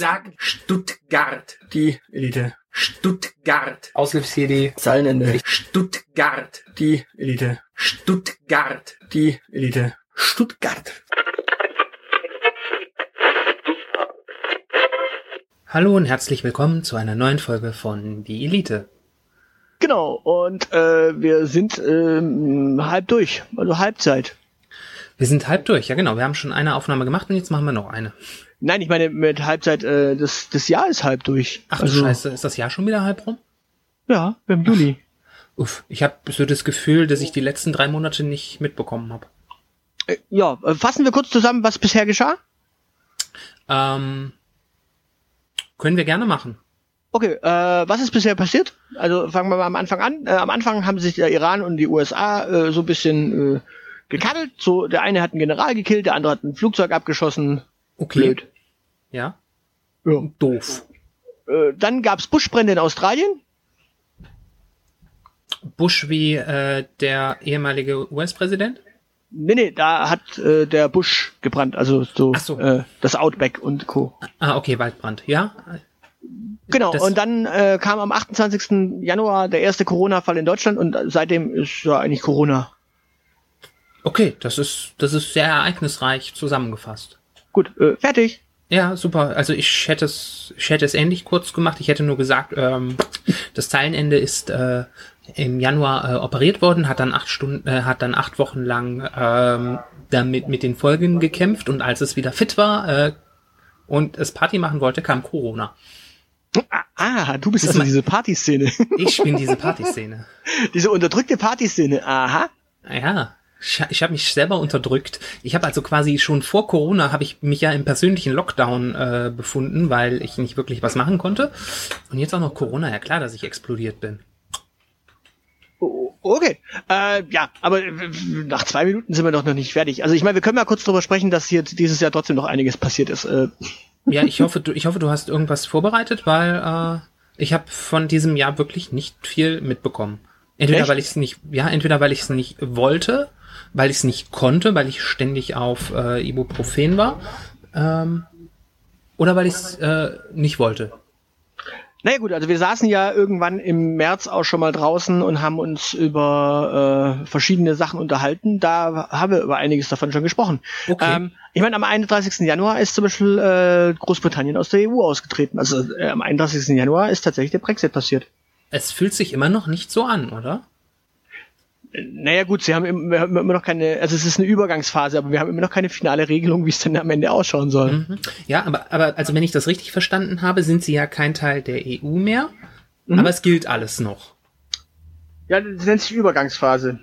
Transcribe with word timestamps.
Sag 0.00 0.30
Stuttgart. 0.36 1.58
Die 1.72 1.98
Elite. 2.12 2.54
Stuttgart. 2.70 3.90
Auslöfs 3.94 4.32
hier 4.32 4.46
die 4.46 4.72
Zeilenende. 4.76 5.40
Stuttgart. 5.42 6.62
Die 6.78 7.04
Elite. 7.16 7.58
Stuttgart. 7.74 8.96
Die 9.12 9.40
Elite. 9.50 9.96
Stuttgart. 10.14 11.02
Hallo 15.66 15.96
und 15.96 16.04
herzlich 16.04 16.44
willkommen 16.44 16.84
zu 16.84 16.94
einer 16.94 17.16
neuen 17.16 17.40
Folge 17.40 17.72
von 17.72 18.22
Die 18.22 18.44
Elite. 18.44 18.88
Genau, 19.80 20.12
und 20.12 20.72
äh, 20.72 21.20
wir 21.20 21.48
sind 21.48 21.76
ähm, 21.84 22.78
halb 22.88 23.08
durch, 23.08 23.42
also 23.56 23.78
Halbzeit. 23.78 24.36
Wir 25.16 25.26
sind 25.26 25.48
halb 25.48 25.64
durch, 25.64 25.88
ja 25.88 25.96
genau. 25.96 26.16
Wir 26.16 26.22
haben 26.22 26.36
schon 26.36 26.52
eine 26.52 26.76
Aufnahme 26.76 27.04
gemacht 27.04 27.28
und 27.30 27.34
jetzt 27.34 27.50
machen 27.50 27.64
wir 27.64 27.72
noch 27.72 27.88
eine. 27.88 28.12
Nein, 28.60 28.80
ich 28.82 28.88
meine 28.88 29.08
mit 29.10 29.44
Halbzeit, 29.44 29.84
äh, 29.84 30.16
das, 30.16 30.48
das 30.50 30.68
Jahr 30.68 30.88
ist 30.88 31.04
halb 31.04 31.24
durch. 31.24 31.64
Ach 31.68 31.80
du 31.80 31.88
Scheiße, 31.88 32.30
ist 32.30 32.44
das 32.44 32.56
Jahr 32.56 32.70
schon 32.70 32.86
wieder 32.86 33.02
halb 33.02 33.26
rum? 33.26 33.38
Ja, 34.08 34.36
im 34.48 34.64
Juli. 34.64 34.98
Uff, 35.56 35.84
ich 35.88 36.02
habe 36.02 36.14
so 36.30 36.44
das 36.44 36.64
Gefühl, 36.64 37.06
dass 37.06 37.20
ich 37.20 37.32
die 37.32 37.40
letzten 37.40 37.72
drei 37.72 37.88
Monate 37.88 38.24
nicht 38.24 38.60
mitbekommen 38.60 39.12
habe. 39.12 39.26
Äh, 40.06 40.16
ja, 40.30 40.58
äh, 40.64 40.74
fassen 40.74 41.04
wir 41.04 41.12
kurz 41.12 41.30
zusammen, 41.30 41.62
was 41.62 41.78
bisher 41.78 42.06
geschah? 42.06 42.36
Ähm, 43.68 44.32
können 45.76 45.96
wir 45.96 46.04
gerne 46.04 46.26
machen. 46.26 46.58
Okay, 47.10 47.34
äh, 47.34 47.88
was 47.88 48.00
ist 48.00 48.10
bisher 48.10 48.34
passiert? 48.34 48.74
Also 48.96 49.28
fangen 49.28 49.50
wir 49.50 49.56
mal 49.56 49.66
am 49.66 49.76
Anfang 49.76 50.00
an. 50.00 50.26
Äh, 50.26 50.30
am 50.30 50.50
Anfang 50.50 50.84
haben 50.84 50.98
sich 50.98 51.14
der 51.14 51.30
Iran 51.30 51.62
und 51.62 51.76
die 51.76 51.86
USA 51.86 52.44
äh, 52.44 52.72
so 52.72 52.80
ein 52.80 52.86
bisschen 52.86 53.56
äh, 53.56 53.60
gekaddelt. 54.08 54.52
So, 54.58 54.86
der 54.88 55.02
eine 55.02 55.22
hat 55.22 55.32
einen 55.32 55.40
General 55.40 55.74
gekillt, 55.74 56.06
der 56.06 56.14
andere 56.14 56.32
hat 56.32 56.44
ein 56.44 56.54
Flugzeug 56.54 56.90
abgeschossen. 56.92 57.62
Okay. 57.96 58.20
Blöd. 58.20 58.47
Ja. 59.10 59.38
Ja. 60.04 60.22
Doof. 60.38 60.84
Äh, 61.46 61.72
dann 61.76 62.02
gab's 62.02 62.26
Buschbrände 62.26 62.72
in 62.72 62.78
Australien. 62.78 63.40
Bush 65.76 66.08
wie 66.08 66.34
äh, 66.36 66.84
der 67.00 67.38
ehemalige 67.42 68.12
US-Präsident? 68.12 68.80
Nee, 69.30 69.54
nee, 69.54 69.70
da 69.70 70.08
hat 70.08 70.38
äh, 70.38 70.66
der 70.66 70.88
Busch 70.88 71.34
gebrannt, 71.42 71.76
also 71.76 72.04
so, 72.04 72.32
so. 72.34 72.58
Äh, 72.58 72.84
das 73.00 73.14
Outback 73.14 73.58
und 73.58 73.86
Co. 73.86 74.18
Ah, 74.38 74.56
okay, 74.56 74.78
Waldbrand. 74.78 75.22
Ja. 75.26 75.54
Genau, 76.68 76.92
Das- 76.92 77.02
und 77.02 77.16
dann 77.18 77.44
äh, 77.46 77.78
kam 77.80 77.98
am 77.98 78.12
28. 78.12 79.02
Januar 79.02 79.48
der 79.48 79.60
erste 79.60 79.84
Corona-Fall 79.84 80.36
in 80.38 80.44
Deutschland 80.46 80.78
und 80.78 80.96
seitdem 81.06 81.54
ist 81.54 81.84
ja 81.84 81.98
eigentlich 81.98 82.22
Corona. 82.22 82.72
Okay, 84.04 84.36
das 84.40 84.58
ist 84.58 84.92
das 84.98 85.12
ist 85.12 85.32
sehr 85.34 85.46
ereignisreich 85.46 86.34
zusammengefasst. 86.34 87.18
Gut, 87.52 87.76
äh, 87.78 87.96
fertig. 87.96 88.42
Ja, 88.70 88.96
super. 88.96 89.34
Also 89.36 89.54
ich 89.54 89.88
hätte 89.88 90.04
es, 90.04 90.52
ich 90.56 90.68
hätte 90.68 90.84
es 90.84 90.94
ähnlich 90.94 91.24
kurz 91.24 91.52
gemacht. 91.52 91.78
Ich 91.80 91.88
hätte 91.88 92.02
nur 92.02 92.18
gesagt, 92.18 92.52
ähm, 92.56 92.96
das 93.54 93.68
Zeilenende 93.70 94.18
ist 94.18 94.50
äh, 94.50 94.84
im 95.34 95.60
Januar 95.60 96.12
äh, 96.12 96.16
operiert 96.16 96.60
worden, 96.60 96.88
hat 96.88 97.00
dann 97.00 97.14
acht 97.14 97.28
Stunden, 97.28 97.66
äh, 97.66 97.82
hat 97.82 98.02
dann 98.02 98.14
acht 98.14 98.38
Wochen 98.38 98.62
lang 98.62 99.08
ähm, 99.16 99.78
damit 100.10 100.48
mit 100.48 100.62
den 100.62 100.76
Folgen 100.76 101.18
gekämpft 101.18 101.68
und 101.68 101.80
als 101.80 102.00
es 102.00 102.16
wieder 102.16 102.32
fit 102.32 102.56
war 102.56 102.88
äh, 102.88 103.12
und 103.86 104.18
es 104.18 104.32
Party 104.32 104.58
machen 104.58 104.80
wollte, 104.80 105.00
kam 105.00 105.22
Corona. 105.22 105.74
Ah, 106.68 106.84
ah 106.94 107.38
du 107.38 107.50
bist 107.50 107.64
Das 107.64 107.70
also 107.70 107.84
diese 107.84 108.02
Partyszene. 108.02 108.70
Ich 108.96 109.22
bin 109.22 109.36
diese 109.36 109.56
Partyszene. 109.56 110.26
diese 110.74 110.90
unterdrückte 110.90 111.36
Partyszene. 111.36 112.06
Aha. 112.06 112.50
Ja, 112.90 113.34
ich, 113.60 113.82
ich 113.90 114.02
habe 114.02 114.12
mich 114.12 114.32
selber 114.32 114.58
unterdrückt. 114.60 115.18
Ich 115.42 115.54
habe 115.54 115.66
also 115.66 115.82
quasi 115.82 116.18
schon 116.18 116.42
vor 116.42 116.66
Corona 116.68 117.12
habe 117.12 117.22
ich 117.24 117.38
mich 117.42 117.60
ja 117.60 117.72
im 117.72 117.84
persönlichen 117.84 118.32
Lockdown 118.32 118.94
äh, 118.94 119.32
befunden, 119.36 119.90
weil 119.90 120.22
ich 120.22 120.38
nicht 120.38 120.56
wirklich 120.56 120.82
was 120.82 120.94
machen 120.94 121.18
konnte. 121.18 121.50
Und 122.10 122.18
jetzt 122.18 122.34
auch 122.34 122.40
noch 122.40 122.54
Corona. 122.54 122.90
Ja 122.90 122.98
klar, 122.98 123.20
dass 123.20 123.34
ich 123.34 123.44
explodiert 123.44 124.00
bin. 124.00 124.20
O- 125.80 126.14
Okay. 126.20 126.58
Äh, 126.90 127.22
ja, 127.30 127.50
aber 127.60 127.82
äh, 127.84 127.92
nach 128.46 128.64
zwei 128.64 128.84
Minuten 128.84 129.14
sind 129.14 129.24
wir 129.24 129.32
doch 129.32 129.44
noch 129.44 129.54
nicht 129.54 129.72
fertig. 129.72 130.02
Also 130.02 130.14
ich 130.14 130.22
meine, 130.24 130.34
wir 130.34 130.40
können 130.42 130.56
mal 130.56 130.64
kurz 130.64 130.84
darüber 130.84 131.00
sprechen, 131.02 131.30
dass 131.30 131.46
hier 131.48 131.62
dieses 131.62 132.00
Jahr 132.00 132.10
trotzdem 132.10 132.36
noch 132.36 132.44
einiges 132.44 132.76
passiert 132.76 133.08
ist. 133.10 133.24
Äh, 133.24 133.48
Ja, 134.06 134.24
ich 134.24 134.40
hoffe, 134.40 134.60
du, 134.60 134.72
ich 134.72 134.86
hoffe, 134.86 134.98
du 134.98 135.10
hast 135.10 135.28
irgendwas 135.28 135.66
vorbereitet, 135.66 136.26
weil 136.26 136.54
äh, 136.56 137.42
ich 137.42 137.52
habe 137.52 137.64
von 137.68 138.08
diesem 138.08 138.36
Jahr 138.36 138.58
wirklich 138.58 138.92
nicht 138.92 139.26
viel 139.26 139.60
mitbekommen. 139.60 140.18
Entweder 140.58 140.80
Echt? 140.80 140.88
weil 140.88 140.98
ich 140.98 141.04
es 141.06 141.16
nicht, 141.16 141.38
ja, 141.52 141.68
entweder 141.68 142.00
weil 142.00 142.10
ich 142.12 142.22
es 142.22 142.30
nicht 142.30 142.56
wollte, 142.60 143.28
weil 143.72 143.90
ich 143.90 143.98
es 143.98 144.04
nicht 144.04 144.30
konnte, 144.30 144.74
weil 144.74 144.88
ich 144.88 145.02
ständig 145.02 145.56
auf 145.56 145.92
äh, 145.94 146.26
Ibuprofen 146.26 146.96
war, 146.96 147.20
ähm, 147.74 148.24
oder 149.16 149.36
weil 149.36 149.46
ich 149.46 149.54
es 149.54 149.74
äh, 149.76 150.18
nicht 150.32 150.58
wollte. 150.58 150.92
Naja 152.04 152.18
gut, 152.18 152.32
also 152.32 152.48
wir 152.48 152.58
saßen 152.58 152.88
ja 152.88 153.12
irgendwann 153.12 153.58
im 153.58 153.96
März 153.96 154.28
auch 154.28 154.44
schon 154.44 154.60
mal 154.60 154.70
draußen 154.70 155.20
und 155.20 155.42
haben 155.42 155.58
uns 155.58 155.94
über 155.94 157.20
äh, 157.22 157.26
verschiedene 157.26 157.74
Sachen 157.74 157.98
unterhalten. 157.98 158.60
Da 158.60 159.08
haben 159.10 159.32
wir 159.32 159.40
über 159.42 159.56
einiges 159.56 159.88
davon 159.88 160.12
schon 160.12 160.22
gesprochen. 160.22 160.60
Okay. 160.86 161.16
Ähm, 161.16 161.32
ich 161.54 161.62
meine, 161.62 161.74
am 161.74 161.82
31. 161.82 162.46
Januar 162.46 162.78
ist 162.78 162.94
zum 162.94 163.02
Beispiel 163.02 163.38
äh, 163.38 163.94
Großbritannien 163.98 164.56
aus 164.56 164.68
der 164.68 164.88
EU 164.88 165.02
ausgetreten. 165.02 165.58
Also 165.58 165.92
äh, 165.96 166.08
am 166.08 166.22
31. 166.22 166.68
Januar 166.76 167.10
ist 167.10 167.22
tatsächlich 167.22 167.50
der 167.50 167.58
Brexit 167.58 167.92
passiert. 167.92 168.28
Es 168.70 168.92
fühlt 168.92 169.14
sich 169.14 169.32
immer 169.32 169.48
noch 169.48 169.66
nicht 169.66 169.90
so 169.90 170.04
an, 170.04 170.30
oder? 170.30 170.62
Naja 171.92 172.44
gut, 172.44 172.62
sie 172.62 172.74
haben 172.74 172.84
im- 172.84 173.10
wir 173.10 173.20
haben 173.20 173.36
immer 173.36 173.54
noch 173.54 173.62
keine, 173.62 173.98
also 174.00 174.14
es 174.14 174.24
ist 174.26 174.38
eine 174.38 174.46
Übergangsphase, 174.46 175.16
aber 175.18 175.30
wir 175.32 175.40
haben 175.40 175.48
immer 175.48 175.62
noch 175.62 175.70
keine 175.70 175.88
finale 175.88 176.28
Regelung, 176.28 176.66
wie 176.66 176.70
es 176.70 176.80
dann 176.80 176.96
am 176.96 177.08
Ende 177.08 177.30
ausschauen 177.30 177.70
soll. 177.70 177.92
Mhm. 178.08 178.18
Ja, 178.46 178.66
aber, 178.66 178.92
aber 178.92 179.16
also 179.16 179.34
wenn 179.34 179.42
ich 179.42 179.52
das 179.52 179.66
richtig 179.66 179.90
verstanden 179.92 180.42
habe, 180.42 180.62
sind 180.62 180.84
sie 180.84 180.92
ja 180.92 181.06
kein 181.06 181.32
Teil 181.32 181.62
der 181.62 181.80
EU 181.86 182.16
mehr, 182.18 182.50
aber 183.10 183.30
es 183.30 183.40
gilt 183.40 183.66
alles 183.66 184.00
noch. 184.00 184.34
Ja, 185.48 185.62
das 185.62 185.86
nennt 185.86 186.02
sich 186.02 186.12
Übergangsphase. 186.12 187.00